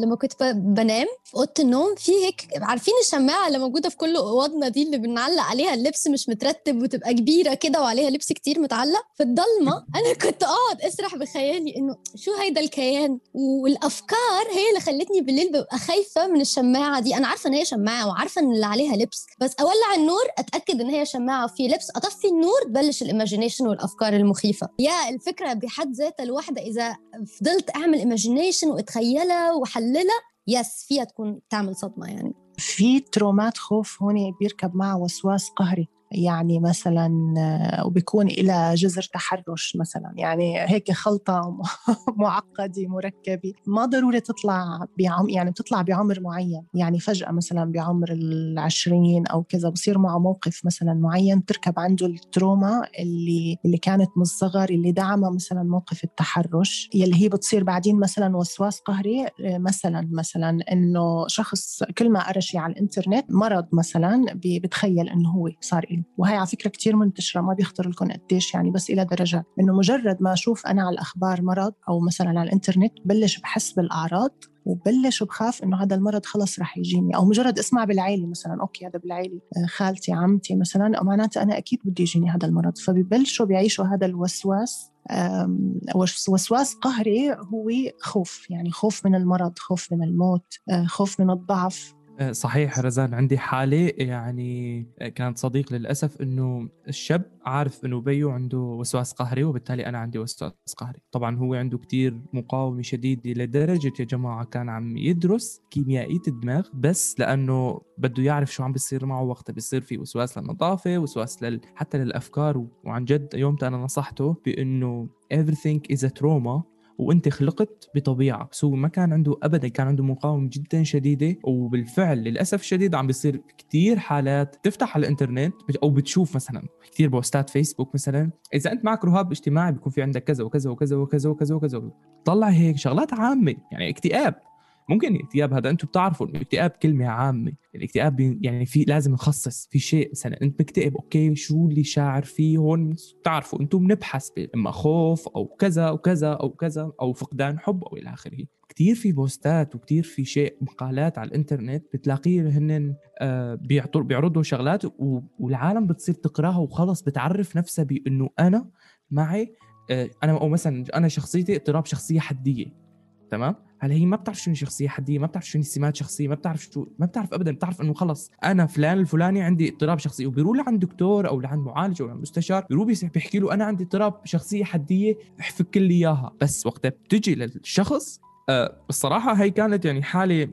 [0.03, 4.69] لما كنت بنام في أوضة النوم في هيك عارفين الشماعة اللي موجودة في كل أوضنا
[4.69, 9.23] دي اللي بنعلق عليها اللبس مش مترتب وتبقى كبيرة كده وعليها لبس كتير متعلق؟ في
[9.23, 15.49] الضلمة أنا كنت أقعد أسرح بخيالي إنه شو هيدا الكيان؟ والأفكار هي اللي خلتني بالليل
[15.49, 17.17] ببقى خايفة من الشماعة دي.
[17.17, 20.91] أنا عارفة إن هي شماعة وعارفة إن اللي عليها لبس بس أولع النور أتأكد إن
[20.91, 21.45] هي شماعة.
[21.45, 24.69] وفي لبس أطفي النور تبلش ال imagination والأفكار المخيفة.
[24.79, 26.97] فالفكرة بحد ذاتها الواحدة إذا
[27.39, 32.35] فضلت أعمل imagination واتخيلها وحللها يس فيها تكون تعمل صدمة يعني.
[32.59, 35.89] في trauma ات خوف هون بيركب معها وسواس قهري.
[36.13, 40.13] يعني مثلا آه، وبيكون إلى جذر تحرش مثلا.
[40.17, 41.59] يعني هيك خلطة
[42.17, 43.53] معقدة مركبة.
[43.67, 46.67] ما ضروري تطلع بعم يعني بتطلع بعمر معين.
[46.75, 52.18] يعني فجأة مثلا بعمر العشرين أو كذا بصير معه موقف مثلا معين تركب عنده ال
[52.18, 56.91] trauma اللي اللي كانت من الصغر اللي دعمها مثلا موقف التحرش.
[56.95, 62.41] يلي هي بتصير بعدين مثلا وسواس قهري آه، مثلا مثلا إنه شخص كل ما قرا
[62.41, 67.41] شيء على الإنترنت مرض مثلا بتخيل إنه هو صار له وهي على فكرة كثير منتشرة
[67.41, 71.43] ما بيخطر لكم قديش يعني بس إلى درجات إنه مجرد ما أشوف أنا على الأخبار
[71.43, 76.79] مرض أو مثلا على الإنترنت بلش بحس بالأعراض وبلش بخاف إنه هذا المرض خلص رح
[76.79, 77.17] يجيني.
[77.17, 81.59] أو مجرد اسمع بالعيلة مثلا okay هذا بالعيلة آه، خالتي عمتي مثلا أو معناته أنا
[81.59, 82.79] أكيد بدي يجيني هذا المرض.
[82.79, 84.91] فببلشوا بيعيشوا هذا الوسواس
[86.29, 91.95] وسواس قهري هو خوف يعني خوف من المرض خوف من الموت آه، خوف من الضعف.
[92.33, 98.59] صحيح رزان عندي حالة يعني آه، كانت صديق للأسف إنه الشاب عارف إنه أبوه عنده
[98.59, 100.99] وسواس قهري وبالتالي أنا عندي وسواس قهري.
[101.13, 107.21] طبعا هو عنده كتير مقاومة شديدة لدرجة يا جماعة كان عم يدرس كيميائية الدماغ بس
[107.21, 111.61] لأنه بده يعرف شو عم بيصير معه وقتها بيصير في وسواس للنظافة وسواس لل...
[111.75, 118.49] حتى للأفكار وعن جد يومتها أنا نصحته بإنه everything is a trauma وانت خلقت بطبيعة.
[118.53, 121.37] بس هو ما كان عنده ابدا كان عنده مقاومة جدا شديدة.
[121.45, 127.51] وبالفعل للأسف الشديد عم بيصير كثير حالات تفتح على الإنترنت أو بتشوف مثلا كثير بوستات
[127.51, 128.31] فيسبوك مثلا.
[128.55, 131.83] إذا أنت معك رهاب اجتماعي بيكون في عندك كذا وكذا وكذا وكذا وكذا وكذا.
[132.25, 134.35] طلع هيك شغلات عامة يعني اكتئاب.
[134.89, 137.53] ممكن الاكتئاب هذا أنتم بتعرفوا الاكتئاب كلمة عامة.
[137.75, 140.43] الاكتئاب يعني في لازم نخصص في شيء مثلا.
[140.43, 145.83] انت مكتئب أوكي شو اللي شاعر فيه هون؟ بتعرفوا أنتم بنبحث إما خوف أو كذا
[145.85, 148.39] أو كذا أو كذا أو فقدان حب أو إلى آخره.
[148.69, 153.55] كثير في بوستات وكثير في شيء مقالات على الإنترنت بتلاقيه هن آه
[153.97, 154.83] بيعرضوا شغلات
[155.39, 158.71] والعالم بتصير تقرأها وخلص بتعرف نفسها بإنه أنا
[159.11, 159.55] معي
[159.91, 162.84] آه أنا أو مثلا أنا شخصيتي اضطراب شخصية حدية.
[163.35, 166.63] تمام؟ هلا هي ما بتعرف شنو شخصية حدية ما بتعرف شنو سمات شخصية ما بتعرف
[166.63, 170.81] شو ما بتعرف ابدا بتعرف إنه خلص أنا فلان الفلاني عندي اضطراب شخصيه وبيروح لعند
[170.81, 175.19] دكتور أو لعند معالج أو لعند مستشار بيروح بيحكي له أنا عندي اضطراب شخصية حدية
[175.41, 176.33] احفك لي إياها.
[176.41, 180.49] بس وقتها بتجي للشخص أه الصراحة هي كانت يعني حالة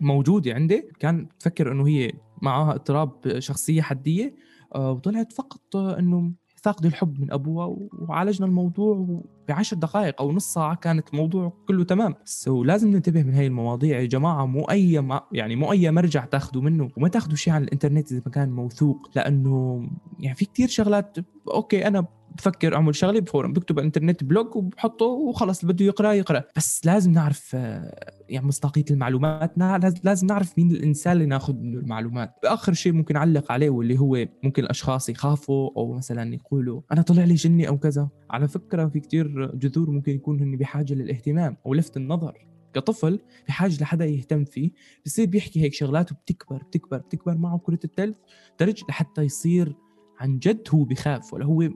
[0.00, 4.34] موجودة عندي كان تفكر إنه هي معها اضطراب شخصية حدية
[4.74, 6.32] أه وطلعت فقط إنه
[6.64, 10.74] فاقد الحب من ابوها وعالجنا الموضوع بعشر دقائق أو نص ساعة.
[10.74, 12.14] كانت الموضوع كله تمام.
[12.24, 14.46] so لازم ننتبه من هاي المواضيع يا جماعة.
[14.46, 16.88] مو اي ما يعني مو اي مرجع تاخذوا منه.
[16.96, 19.10] وما تاخذوا شيء عن الإنترنت إذا ما كان موثوق.
[19.16, 19.86] لأنه
[20.18, 21.16] يعني في كتير شغلات.
[21.48, 26.12] okay أنا بفكر أعمل شغله ب form بكتب الإنترنت blog وبحطه وخلص اللي بده يقرأ
[26.12, 26.44] يقرأ.
[26.56, 29.58] بس لازم نعرف آه، يعني مصداقيه المعلومات
[30.04, 32.34] لازم نعرف مين الإنسان اللي ناخذ منه المعلومات.
[32.44, 37.24] آخر شيء ممكن أعلق عليه واللي هو ممكن الأشخاص يخافوا أو مثلا يقولوا أنا طلع
[37.24, 38.08] لي جني أو كذا.
[38.30, 42.54] على فكرة في كتير جذور ممكن يكون هن بحاجة للاهتمام أو لفت النظر.
[42.74, 44.70] كطفل بحاجه لحدا يهتم فيه
[45.06, 48.16] بصير بيحكي هيك شغلات وبتكبر بتكبر بتكبر معه كرة التلف
[48.60, 49.76] درج لحتى يصير
[50.18, 51.68] عن جد هو بخاف ولا هو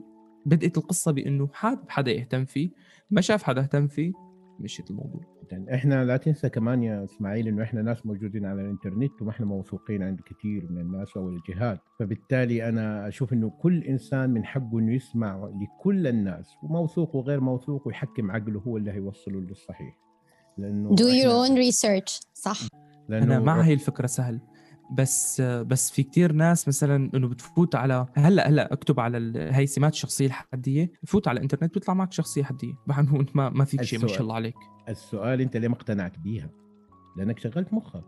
[0.49, 2.69] بدأت القصة بأنه حاب حدا يهتم فيه.
[3.11, 4.13] ما شاف حدا اهتم فيه
[4.59, 5.21] مشيت الموضوع.
[5.51, 9.45] يعني إحنا لا تنسى كمان يا إسماعيل إنه إحنا ناس موجودين على الإنترنت وما إحنا
[9.45, 11.79] موثوقين عند كثير من الناس أو الجهات.
[11.99, 17.87] فبالتالي أنا أشوف إنه كل إنسان من حقه إنه يسمع لكل الناس وموثوق وغير موثوق
[17.87, 19.97] ويحكم عقله هو اللي هيوصله للصحيح.
[20.57, 22.59] لأنه do your own research صح؟
[23.09, 24.39] أنا مع هي الفكرة سهل.
[24.91, 29.93] بس بس في كتير ناس مثلا إنه بتفوت على هلأ هلأ اكتب على هي سمات
[29.93, 32.73] الشخصيه الحدية بفوت على الإنترنت بيطلع معك شخصية حدية.
[32.87, 34.55] بحن انت ما, ما فيك شيء ما شاء الله عليك.
[34.89, 36.49] السؤال أنت ليه ما اقتنعت بيها؟
[37.17, 38.03] لأنك شغلت مخك.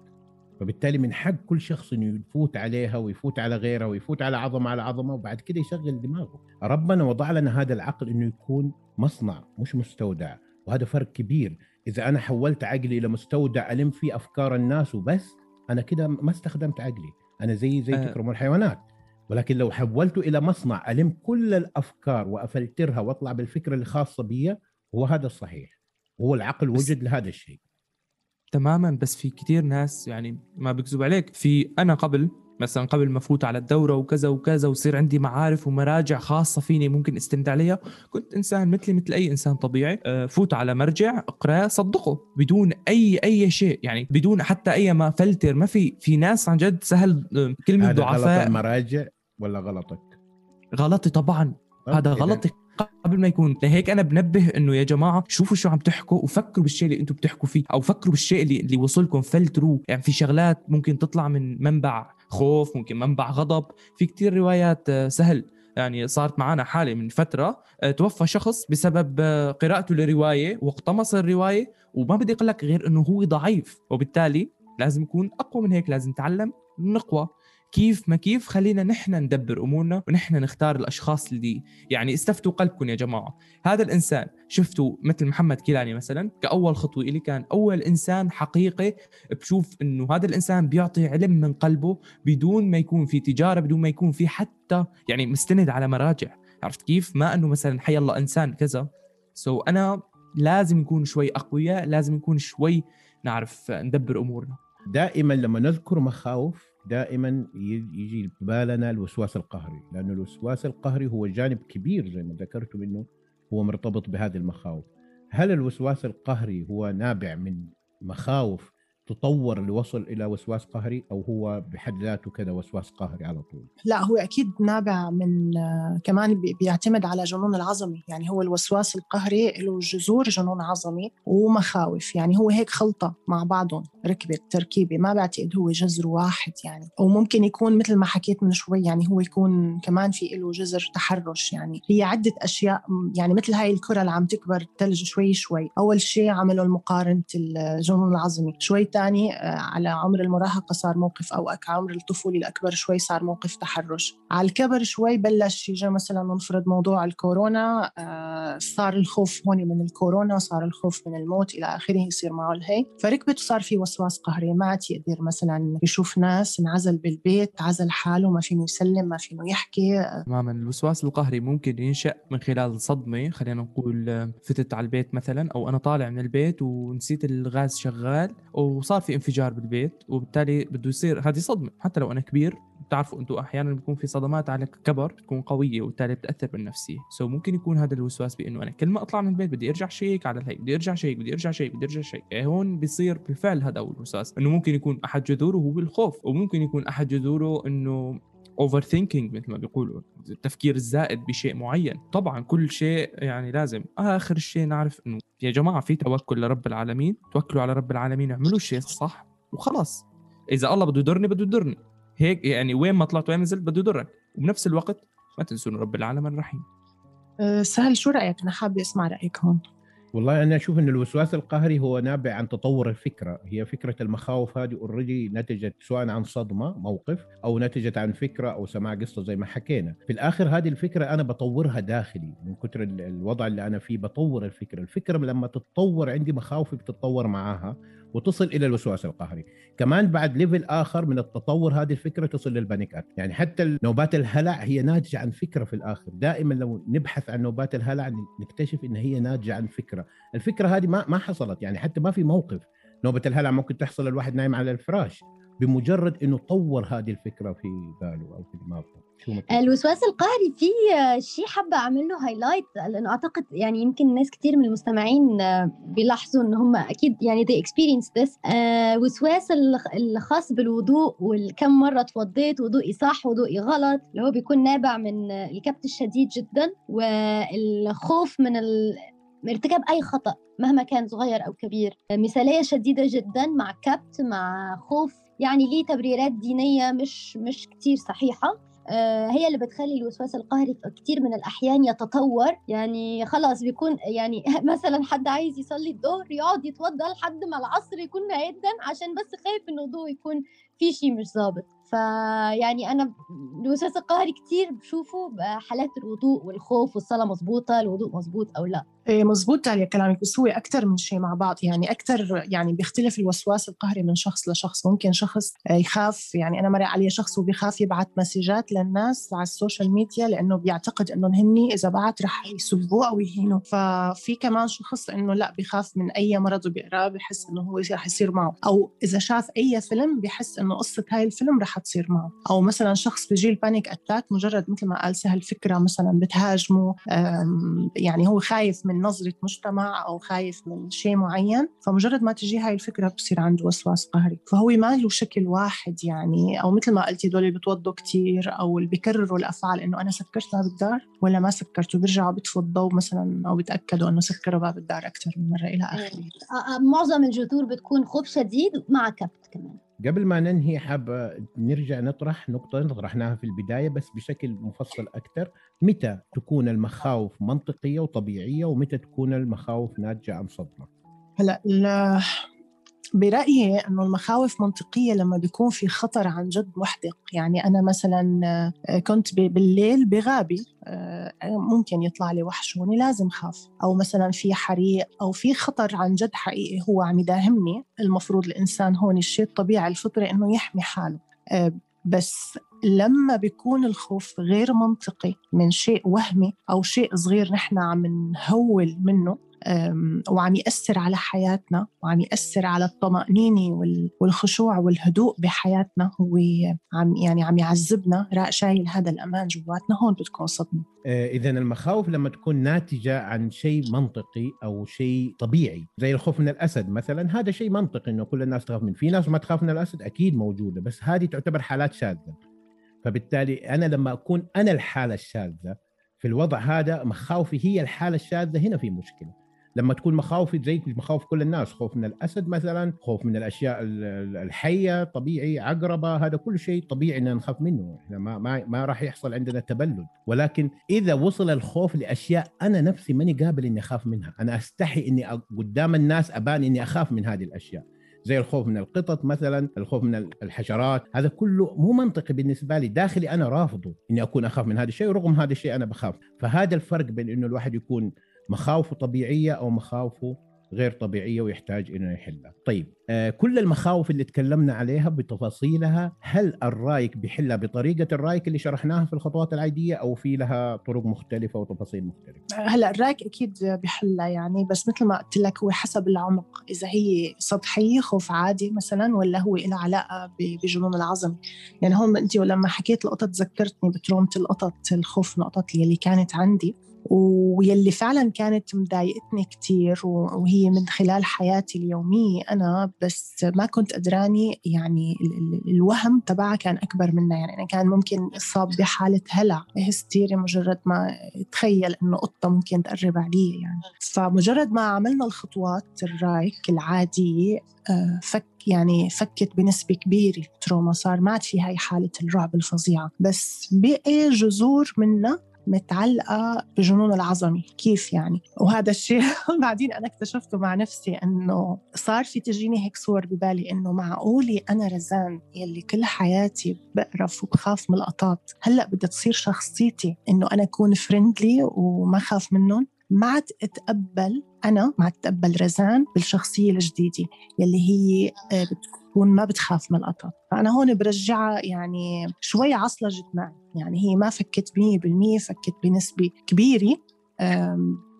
[0.59, 4.81] فبالتالي من حق كل شخص إنه يفوت عليها ويفوت على غيرها ويفوت على عظمة على
[4.81, 6.41] عظمة وبعد كده يشغل دماغه.
[6.63, 10.35] ربنا وضع لنا هذا العقل إنه يكون مصنع مش مستودع.
[10.67, 11.57] وهذا فرق كبير.
[11.87, 15.35] إذا أنا حولت عقلي إلى مستودع ألم فيه أفكار الناس وبس
[15.69, 17.11] أنا كده ما استخدمت عقلي.
[17.41, 18.79] أنا زي زي تكرم الحيوانات.
[19.29, 24.55] ولكن لو حولته إلى مصنع ألم كل الأفكار وأفلترها وأطلع بالفكرة الخاصة بي
[24.95, 25.81] هو هذا الصحيح.
[26.21, 27.59] هو العقل وجد لهذا الشيء.
[28.51, 31.33] تماما بس في كثير ناس يعني ما بكذب عليك.
[31.33, 32.29] في أنا قبل
[32.61, 37.15] مثلا قبل ما أفوت على الدورة وكذا وكذا ويصير عندي معارف ومراجع خاصة فيني ممكن
[37.15, 39.99] استند عليها كنت إنسان مثلي مثل أي إنسان طبيعي.
[40.05, 43.79] آه، فوت على مرجع اقراه صدقه بدون أي أي شيء.
[43.83, 45.53] يعني بدون حتى أي ما فلتر.
[45.53, 49.05] ما في في ناس عن جد سهل آه، كلمة ضعفاء غلط المراجع
[49.39, 49.99] ولا غلطك؟
[50.75, 51.53] غلطي طبعا.
[51.89, 52.49] هذا غلطي.
[53.05, 53.55] قبل ما يكون.
[53.63, 57.49] لهيك أنا بنبه إنه يا جماعة شوفوا شو عم تحكوا وفكروا بالشيء اللي أنتم بتحكوا
[57.49, 62.11] فيه أو فكروا بالشيء اللي اللي وصلكم فلتروا يعني في شغلات ممكن تطلع من منبع
[62.27, 63.65] خوف ممكن منبع غضب.
[63.97, 65.45] في كتير روايات آه، سهل.
[65.77, 67.63] يعني صارت معنا حالة من فترة.
[67.83, 73.01] آه، توفى شخص بسبب آه، قراءته لرواية واقتمص الرواية وما بدي أقول لك غير أنه
[73.01, 73.79] هو ضعيف.
[73.89, 77.27] وبالتالي لازم يكون أقوى من هيك لازم نتعلم نقوى.
[77.71, 82.95] كيف ما كيف خلينا نحن ندبر أمورنا ونحن نختار الأشخاص اللي يعني استفتوا قلبكم يا
[82.95, 83.37] جماعة.
[83.65, 88.95] هذا الإنسان شفتوا مثل محمد كيلاني مثلا؟ كأول خطوة لي كان أول إنسان حقيقي
[89.31, 93.89] بشوف إنه هذا الإنسان بيعطي علم من قلبه بدون ما يكون في تجارة بدون ما
[93.89, 96.35] يكون في حتى يعني مستند على مراجع.
[96.63, 98.87] عرفت كيف؟ ما إنه مثلا حي الله إنسان كذا.
[99.33, 100.01] سو so أنا
[100.35, 102.83] لازم نكون شوي أقوياء لازم نكون شوي
[103.25, 104.55] نعرف ندبر أمورنا.
[104.87, 107.47] دائما لما نذكر مخاوف دائما
[107.93, 113.05] يجي ببالنا الوسواس القهري لأن الوسواس القهري هو جانب كبير زي ما ذكرتم أنه
[113.53, 114.85] هو مرتبط بهذه المخاوف.
[115.29, 117.65] هل الوسواس القهري هو نابع من
[118.01, 118.71] مخاوف
[119.13, 124.05] تطور لوصل إلى وسواس قهري أو هو بحد ذاته كذا وسواس قهري على طول؟ لا
[124.05, 125.51] هو أكيد نابع من
[126.03, 132.37] كمان بيعتمد على جنون العظمي، يعني هو الوسواس القهري له جذور جنون عظمي ومخاوف، يعني
[132.37, 137.77] هو هيك خلطة مع بعضهم ركبت تركيبة ما بعتقد هو جذر واحد يعني، وممكن يكون
[137.77, 142.03] مثل ما حكيت من شوي يعني هو يكون كمان في له جذر تحرش يعني، هي
[142.03, 142.81] عدة أشياء
[143.17, 148.11] يعني مثل هاي الكرة اللي عم تكبر الثلج شوي شوي، أول شيء عملوا المقارنة الجنون
[148.11, 153.23] العظمي، شوي الثاني آه، على عمر المراهقة صار موقف أو عمر الطفولة الأكبر شوي صار
[153.23, 154.15] موقف تحرش.
[154.31, 160.37] على الكبر شوي بلش يجي مثلا نفرض موضوع الكورونا آه، صار الخوف هون من الكورونا
[160.37, 162.85] صار الخوف من الموت إلى آخره يصير معه الهي.
[162.99, 168.29] فركبت وصار في وسواس قهري ما عاد يقدر مثلا يشوف ناس انعزل بالبيت عزل حاله
[168.29, 170.05] ما فينه يسلم ما فينه يحكي.
[170.25, 170.51] تماما.
[170.51, 175.69] الوسواس القهري ممكن ينشأ من خلال صدمة خلينا نقول آه، فتت على البيت مثلا أو
[175.69, 181.19] أنا طالع من البيت ونسيت الغاز شغال وصار صار في انفجار بالبيت وبالتالي بده يصير
[181.19, 181.69] هذه صدمة.
[181.79, 182.55] حتى لو أنا كبير
[182.87, 186.97] بتعرفوا أنتم أحيانا بيكون في صدمات على كبر بتكون قوية وبالتالي بتأثر بالنفسية.
[187.17, 190.25] so ممكن يكون هذا الوسواس بأنه أنا كل ما أطلع من البيت بدي أرجع check
[190.25, 192.23] على الهي بدي أرجع check بدي أرجع check بدي أرجع check.
[192.31, 196.61] إيه هون بيصير بالفعل هذا هو الوسواس إنه ممكن يكون أحد جذوره هو الخوف وممكن
[196.61, 198.19] يكون أحد جذوره إنه
[198.61, 201.99] overthinking مثل ما بيقولوا التفكير الزائد بشيء معين.
[202.11, 203.83] طبعا كل شيء يعني لازم.
[203.97, 208.55] آخر شيء نعرف إنه يا جماعة في توكل لرب العالمين توكلوا على رب العالمين اعملوا
[208.55, 210.05] الشيء الصح وخلاص.
[210.51, 211.77] إذا الله بده يضرني بده يضرني.
[212.17, 214.07] هيك يعني وين ما طلعت وين نزلت بده يضرك.
[214.35, 216.63] وبنفس الوقت ما تنسون رب العالمين الرحيم.
[217.39, 219.59] أه، سهل شو رأيك؟ أنا حابة أسمع رأيك هون.
[220.13, 224.73] والله أنا أشوف إن الوسواس القهري هو نابع عن تطور الفكرة، هي فكرة المخاوف هذه
[224.73, 229.45] already نتجت سواء عن صدمة موقف أو نتجت عن فكرة أو سماع قصة زي ما
[229.45, 234.45] حكينا، في الآخر هذه الفكرة أنا بطورها داخلي من كثر الوضع اللي أنا فيه بطور
[234.45, 237.77] الفكرة، الفكرة لما تتطور عندي مخاوفي بتتطور معاها.
[238.13, 239.45] وتصل إلى الوسواس القهري.
[239.77, 244.51] كمان بعد level آخر من التطور هذه الفكرة تصل لل panic يعني حتى نوبات الهلع
[244.51, 246.11] هي ناتجة عن فكرة في الآخر.
[246.13, 250.05] دائما لو نبحث عن نوبات الهلع نكتشف إن هي ناتجة عن فكرة.
[250.35, 251.61] الفكرة هذه ما ما حصلت.
[251.61, 252.61] يعني حتى ما في موقف.
[253.05, 255.23] نوبة الهلع ممكن تحصل الواحد نايم على الفراش.
[255.61, 257.67] بمجرد إنه طور هذه الفكرة في
[258.01, 259.10] باله أو في دماغه.
[259.51, 260.65] الوسواس القهري في
[261.21, 265.37] شيء حابة أعمل له highlight لأنه أعتقد يعني يمكن ناس كثير من المستمعين
[265.85, 268.51] بيلاحظوا إن هم أكيد يعني they experience this.
[268.53, 269.47] آه وسواس
[269.97, 275.85] الخاص بالوضوء والكم مرة توضيت وضوئي صح وضوئي غلط اللي هو بيكون نابع من الكبت
[275.85, 278.95] الشديد جدا والخوف من ال...
[279.49, 281.97] ارتكاب أي خطأ مهما كان صغير أو كبير.
[282.11, 285.13] مثالية شديدة جدا مع كبت مع خوف.
[285.39, 288.47] يعني ليه تبريرات دينية مش مش كثير صحيحة.
[288.47, 288.70] آه،
[289.31, 292.51] هي اللي بتخلي الوسواس القهري في كثير من الأحيان يتطور.
[292.67, 298.31] يعني خلاص بيكون يعني مثلا حد عايز يصلي الظهر يقعد يتوضى لحد ما العصر يكون
[298.31, 300.43] هيدا عشان بس خايف إنه الضوء يكون
[300.79, 301.65] في شيء مش ظابط.
[301.89, 303.13] فيعني أنا
[303.65, 308.83] الوسواس القهري كتير بشوفه بحالات الوضوء والخوف والصلاة مظبوطة الوضوء مظبوط أو لا.
[309.07, 311.55] إيه مظبوط تاليا كلامك بس هو أكثر من شيء مع بعض.
[311.63, 314.85] يعني أكثر يعني بيختلف الوسواس القهري من شخص لشخص.
[314.85, 319.93] ممكن شخص يخاف يعني أنا مرق علي شخص وبيخاف يبعث مسجات للناس على ال social
[319.93, 325.33] media لأنه بيعتقد إنه هني إذا بعت رح يسبوه أو يهينوه ففي كمان شخص إنه
[325.33, 328.55] لأ بيخاف من أي مرض وبيقراه بحس إنه هو رح يصير معه.
[328.65, 332.31] أو إذا شاف أي فيلم بحس إنه قصة هاي الفيلم رح تصير معه.
[332.49, 336.95] أو مثلا شخص بيجي ال panic attack مجرد مثل ما قال سهل فكره مثلا بتهاجمه
[337.95, 342.73] يعني هو خايف من نظرة مجتمع أو خايف من شيء معين فمجرد ما تجي هاي
[342.73, 344.39] الفكرة بصير عنده وسواس قهري.
[344.51, 348.77] فهو ما له شكل واحد يعني أو مثل ما قلتي دول اللي بتوضوا كثير أو
[348.77, 353.43] اللي بيكرروا الأفعال إنه أنا سكرت باب الدار ولا ما سكرته بيرجعوا بيطفوا الضوء مثلا
[353.47, 356.21] أو بيتاكدوا إنه سكروا باب الدار أكثر من مرة إلى اخره
[356.79, 359.77] معظم الجذور بتكون خوف شديد مع كبت كمان.
[360.05, 365.51] قبل ما ننهي حابة نرجع نطرح نقطة طرحناها في البداية بس بشكل مفصل أكثر.
[365.81, 370.87] متى تكون المخاوف منطقية وطبيعية ومتى تكون المخاوف ناتجة عن صدمة؟
[371.39, 371.61] هلأ
[373.13, 377.17] برأيي أنه المخاوف منطقية لما بيكون في خطر عن جد محدق.
[377.33, 378.41] يعني أنا مثلا
[378.89, 385.07] آه، كنت بالليل بغابي آه، ممكن يطلع لي وحشوني لازم خاف أو مثلا في حريق
[385.21, 387.85] أو في خطر عن جد حقيقي هو عم يداهمني.
[387.99, 391.19] المفروض الإنسان هون الشيء الطبيعي الفطري أنه يحمي حاله.
[391.51, 391.73] آه،
[392.05, 398.97] بس لما بيكون الخوف غير منطقي من شيء وهمي أو شيء صغير نحن عم نهول
[399.03, 399.37] منه
[400.29, 403.79] وعم يأثر على حياتنا وعم يأثر على الطمأنينة
[404.21, 406.11] والخشوع والهدوء بحياتنا.
[406.21, 406.37] هو
[406.93, 409.97] عم يعني عم يعذبنا شايل هذا الأمان جواتنا.
[410.03, 410.83] هون بتكون صدمة.
[411.05, 416.49] آه، إذا المخاوف لما تكون ناتجة عن شيء منطقي أو شيء طبيعي زي الخوف من
[416.49, 418.93] الأسد مثلا هذا شيء منطقي إنه كل الناس تخاف منه.
[418.93, 422.35] في ناس ما تخاف من الأسد أكيد موجودة بس هذه تعتبر حالات شاذة.
[423.03, 425.75] فبالتالي أنا لما أكون أنا الحالة الشاذة
[426.19, 429.40] في الوضع هذا مخاوفي هي الحالة الشاذة هنا في مشكلة.
[429.75, 435.03] لما تكون مخاوفي زي مخاوف كل الناس خوف من الأسد مثلا خوف من الأشياء الحية
[435.03, 437.97] طبيعي عقربة هذا كل شيء طبيعي ان نخاف منه.
[438.05, 440.05] إحنا ما ما, ما راح يحصل عندنا تبلد.
[440.27, 444.33] ولكن إذا وصل الخوف لأشياء أنا نفسي ماني قابل إني أخاف منها.
[444.39, 445.25] أنا أستحي إني
[445.57, 447.83] قدام الناس أبان إني أخاف من هذه الأشياء.
[448.23, 451.03] زي الخوف من القطط مثلا الخوف من الحشرات.
[451.15, 452.87] هذا كله مو منطقي بالنسبة لي.
[452.87, 456.15] داخلي أنا رافضه إني أكون أخاف من هذا الشيء ورغم هذا الشيء أنا بخاف.
[456.39, 458.11] فهذا الفرق بين إنه الواحد يكون
[458.51, 460.37] مخاوفه طبيعية أو مخاوفه
[460.73, 462.53] غير طبيعية ويحتاج إنه يحلها.
[462.65, 469.05] طيب آه كل المخاوف اللي تكلمنا عليها بتفاصيلها هل الرايك بيحلها بطريقة الرايك اللي شرحناها
[469.05, 474.67] في الخطوات العادية أو في لها طرق مختلفة وتفاصيل مختلفة؟ هلا الرايك أكيد بيحلها يعني
[474.69, 479.39] بس مثل ما قلت لك هو حسب العمق إذا هي سطحية خوف عادي مثلا ولا
[479.39, 481.35] هو له علاقة بجنون العظم
[481.81, 486.75] يعني هون أنت لما حكيت القطط ذكرتني بترومه القطط الخوف من القطط اللي كانت عندي
[487.09, 494.61] ويلي فعلا كانت مضايقتني كثير وهي من خلال حياتي اليومية أنا بس ما كنت قدراني
[494.65, 495.15] يعني
[495.67, 497.37] الوهم تبعها كان أكبر منها.
[497.37, 501.07] يعني أنا كان ممكن أصاب بحالة هلع هستيري مجرد ما
[501.51, 503.61] تخيل إنه قطة ممكن تقرب علي.
[503.61, 510.91] يعني فمجرد ما عملنا الخطوات الرايك العادية آه، فك يعني فكت بنسبة كبيرة ال trauma
[510.91, 513.11] صار ما عاد في هاي حالة الرعب الفظيعة.
[513.19, 519.21] بس بقي جذور منها متعلقة بجنون العظمي كيف يعني؟ وهذا الشيء
[519.61, 524.87] بعدين أنا اكتشفته مع نفسي أنه صار في تجيني هيك صور ببالي أنه معقولي أنا
[524.87, 530.93] رزان يلي كل حياتي بقرف وبخاف من القطاط هلأ بدها تصير شخصيتي أنه أنا أكون
[530.93, 532.87] friendly وما خاف منهم.
[533.09, 537.25] ما عاد أتقبل أنا ما عاد أتقبل رزان بالشخصية الجديدة
[537.59, 538.67] يلي هي آه،
[539.11, 544.29] بتكون ما بتخاف من القطط فأنا هون برجعها يعني شوي عصلجت معي يعني هي ما
[544.29, 546.97] فكت 100% فكت بنسبة كبيرة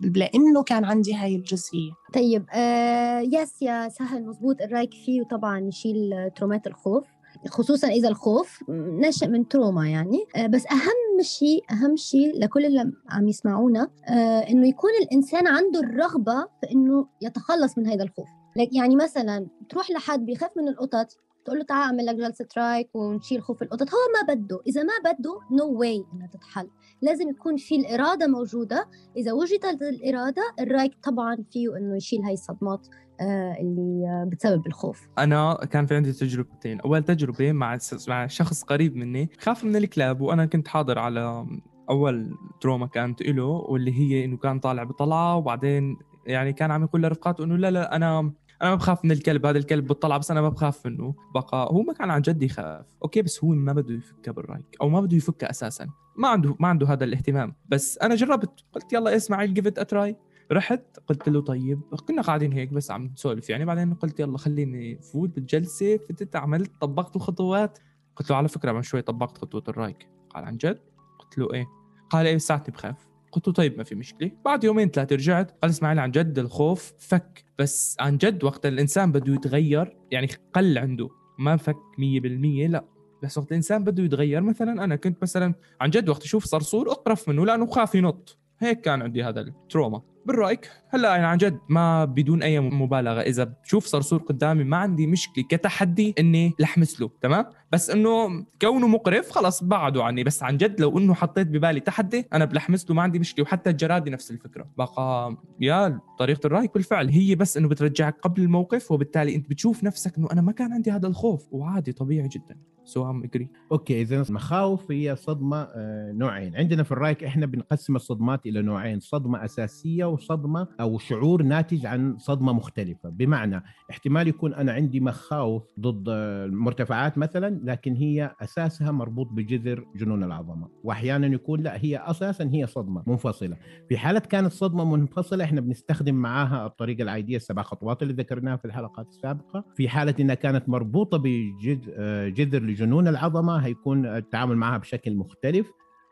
[0.02, 1.92] لأنه كان عندي هاي الجزئية.
[2.14, 7.04] طيب آه yes يا سهل مزبوط الرأيك فيه وطبعا يشيل ترومات الخوف
[7.50, 10.26] خصوصا إذا الخوف نشأ من trauma يعني.
[10.36, 15.80] آه، بس أهم شيء أهم شيء لكل اللي عم يسمعونا آه، إنه يكون الإنسان عنده
[15.80, 18.30] الرغبة في إنه يتخلص من هذا الخوف.
[18.56, 23.42] يعني مثلا تروح لحد بيخاف من القطط تقول له تعال أعمل لك جلسة رايك ونشيل
[23.42, 23.90] خوف القطط.
[23.90, 24.60] هو ما بده.
[24.68, 26.68] إذا ما بده نو no واي إنها تتحل.
[27.02, 28.88] لازم يكون في الإرادة موجودة.
[29.18, 32.88] إذا وجدت الإرادة الرايك طبعا فيه إنه يشيل هاي الصدمات
[33.22, 35.08] آه، اللي بتسبب الخوف.
[35.18, 36.82] أنا كان في عندي تجربتين.
[36.82, 37.78] أول تجربة مع
[38.08, 41.46] مع شخص قريب مني خاف من الكلاب وأنا كنت حاضر على
[41.90, 47.04] أول trauma كانت له واللي هي إنه كان طالع بطلعة وبعدين يعني كان عم يقول
[47.04, 50.42] لرفقاته إنه لا لا أنا أنا ما بخاف من الكلب هذا الكلب بتطلع بس أنا
[50.42, 51.70] ما بخاف منه بقى.
[51.72, 52.86] هو ما كان عن جد يخاف.
[53.04, 55.90] okay بس هو ما بده يفكها بالرايك أو ما بده يفكها أساسا.
[56.18, 57.56] ما عنده ما عنده هذا الاهتمام.
[57.70, 60.16] بس أنا جربت قلت يلا اسمع give it a try
[60.52, 63.66] رحت قلت له طيب كنا قاعدين هيك بس عم نسولف يعني.
[63.66, 67.80] بعدين قلت يلا خليني فوت بالجلسة فتت عملت طبقت الخطوات.
[68.16, 70.08] قلت له على فكرة من شوي طبقت خطوة الرايك.
[70.30, 70.80] قال عن جد؟
[71.20, 71.66] قلت له إيه؟
[72.10, 73.11] قال إيه ساعتي بخاف.
[73.32, 74.32] قلت له طيب ما في مشكلة.
[74.46, 77.44] بعد يومين ثلاثة رجعت قال اسماعيل عن جد الخوف فك.
[77.60, 81.10] بس عن جد وقت الإنسان بده يتغير يعني قل عنده.
[81.40, 82.86] ما فك 100% لا.
[83.24, 87.30] بس وقت الإنسان بده يتغير مثلا أنا كنت مثلا عن جد وقت أشوف صرصور أقرف
[87.30, 88.38] منه لأنه خاف ينط.
[88.60, 90.02] هيك كان عندي هذا التروما.
[90.26, 93.22] بالرأيك هلأ يعني عن جد ما بدون أي مبالغة.
[93.22, 98.88] إذا بشوف صرصور قدامي ما عندي مشكلة كتحدي إني لحمس له تمام؟ بس إنه كونه
[98.88, 100.24] مقرف خلص بعده عني.
[100.24, 103.44] بس عن جد لو إنه حطيت ببالي تحدي أنا بلحمس له ما عندي مشكلة.
[103.44, 104.68] وحتى الجرادي نفس الفكرة.
[104.78, 110.18] بقى يا طريقة الرايك بالفعل هي بس إنه بترجعك قبل الموقف وبالتالي أنت بتشوف نفسك
[110.18, 111.48] إنه أنا ما كان عندي هذا الخوف.
[111.52, 112.58] وعادي طبيعي جدا.
[112.84, 116.56] so I'm agree okay اذا المخاوف هي صدمة آه، نوعين.
[116.56, 122.18] عندنا في الرأيك إحنا بنقسم الصدمات إلى نوعين صدمة أساسية وصدمة أو شعور ناتج عن
[122.18, 123.10] صدمة مختلفة.
[123.10, 130.24] بمعنى احتمال يكون أنا عندي مخاوف ضد المرتفعات مثلا لكن هي أساسها مربوط بجذر جنون
[130.24, 130.70] العظمة.
[130.84, 133.58] واحيانا يكون لا هي أساسا هي صدمة منفصلة.
[133.90, 138.66] في حالة كانت صدمة منفصلة إحنا بنستخدم معاها الطريقة العادية السبع خطوات اللي ذكرناها في
[138.66, 139.66] الحلقات السابقة.
[139.76, 145.68] في حالة إنها كانت مربوطة بجذر لجنون العظمة هيكون التعامل معها بشكل مختلف.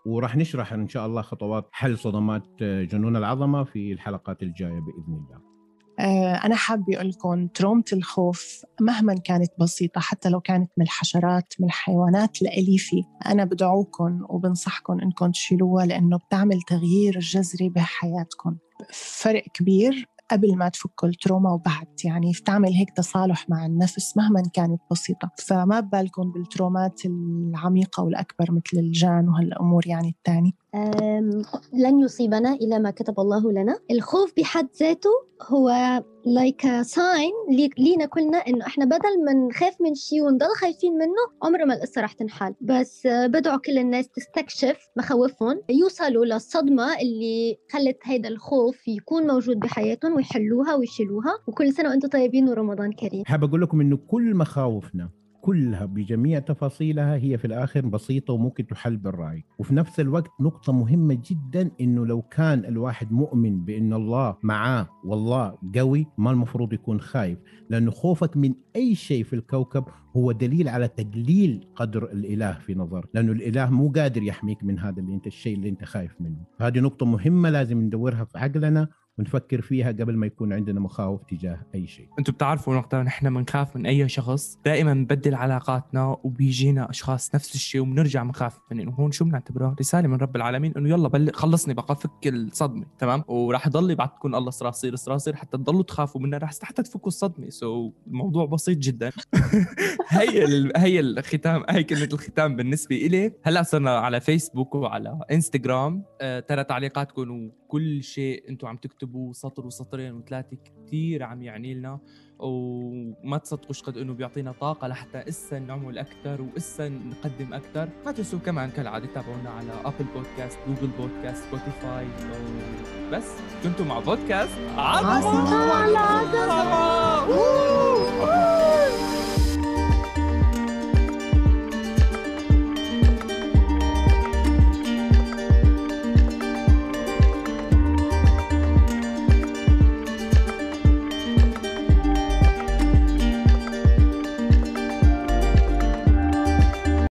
[0.05, 5.48] وراح نشرح إن شاء الله خطوات حل صدمات جنون العظمة في الحلقات الجاية بإذن الله.
[5.99, 11.53] آه، أنا حابة أقول لكم ترومة الخوف مهما كانت بسيطة حتى لو كانت من الحشرات
[11.59, 18.57] من الحيوانات الأليفة أنا بدعوكم وبنصحكم إنكم تشيلوها لأنه بتعمل تغيير جذري بحياتكم.
[18.93, 24.43] فرق كبير قبل ما تفك ال trauma وبعد يعني تعمل هيك تصالح مع النفس مهما
[24.53, 25.31] كانت بسيطة.
[25.37, 30.55] فما ببالكم بالترومات العميقة والأكبر مثل الجان وهالأمور يعني الثاني
[31.73, 33.79] لن يصيبنا إلا ما كتب الله لنا.
[33.91, 35.09] الخوف بحد ذاته
[35.47, 35.71] هو
[36.25, 37.31] like sign
[37.77, 41.13] لينا كلنا إنه إحنا بدل ما نخاف من شيء ونضل خايفين منه
[41.43, 42.53] عمر ما القصة رح تنحل.
[42.61, 45.61] بس بدعو كل الناس تستكشف مخاوفهم.
[45.69, 51.37] يوصلوا للصدمة اللي خلت هيدا الخوف يكون موجود بحياتهم ويحلوها ويشيلوها.
[51.47, 53.23] وكل سنة وإنتم طيبين ورمضان كريم.
[53.25, 55.09] حاب أقول لكم إنه كل مخاوفنا
[55.49, 59.43] كلها بجميع تفاصيلها هي في الآخر بسيطة وممكن تحل بالرأي.
[59.59, 65.57] وفي نفس الوقت نقطة مهمة جدا إنه لو كان الواحد مؤمن بإن الله معاه والله
[65.75, 67.39] قوي ما المفروض يكون خايف.
[67.69, 69.83] لأنه خوفك من أي شيء في الكوكب
[70.15, 73.05] هو دليل على تقليل قدر الإله في نظر.
[73.13, 76.43] لأنه الإله مو قادر يحميك من هذا اللي أنت الشيء اللي أنت خايف منه.
[76.61, 78.87] هذه نقطة مهمة لازم ندورها في عقلنا.
[79.19, 82.07] ونفكر فيها قبل ما يكون عندنا مخاوف تجاه أي شيء.
[82.19, 84.59] أنتم بتعرفوا نقطة نحن بنخاف من أي شخص.
[84.65, 90.17] دائما بنبدل علاقاتنا وبيجينا أشخاص نفس الشيء وبنرجع بنخاف منه وهون شو بنعتبره؟ رسالة من
[90.17, 94.95] رب العالمين إنه يلا بل خلصني بقى فك الصدمة تمام؟ وراح يضل يبعثكم الله صراصير
[94.95, 97.49] صراصير حتى تضلوا تخافوا منها راح حتى تفكوا الصدمة.
[97.49, 99.11] سو so, الموضوع بسيط جدا.
[100.09, 100.71] هي ال...
[100.77, 103.33] هي الختام هي كلمة الختام بالنسبة إلي.
[103.43, 109.65] هلأ صرنا على فيسبوك وعلى انستغرام آه ترى تعليقاتكم وكل شيء أنتم عم تكتبوا سطر
[109.65, 110.57] وسطرين وثلاثة
[110.87, 111.99] كثير عم يعني لنا
[112.39, 118.39] وما تصدقوا قد إنه بيعطينا طاقة لحتى إسا نعمل أكثر وإسا نقدم أكثر ما تنسوا
[118.39, 122.07] كمان كالعادة تابعونا على Apple Podcast Google Podcast Spotify
[123.11, 123.27] بس
[123.63, 125.19] كنتوا مع بودكاست عظمة.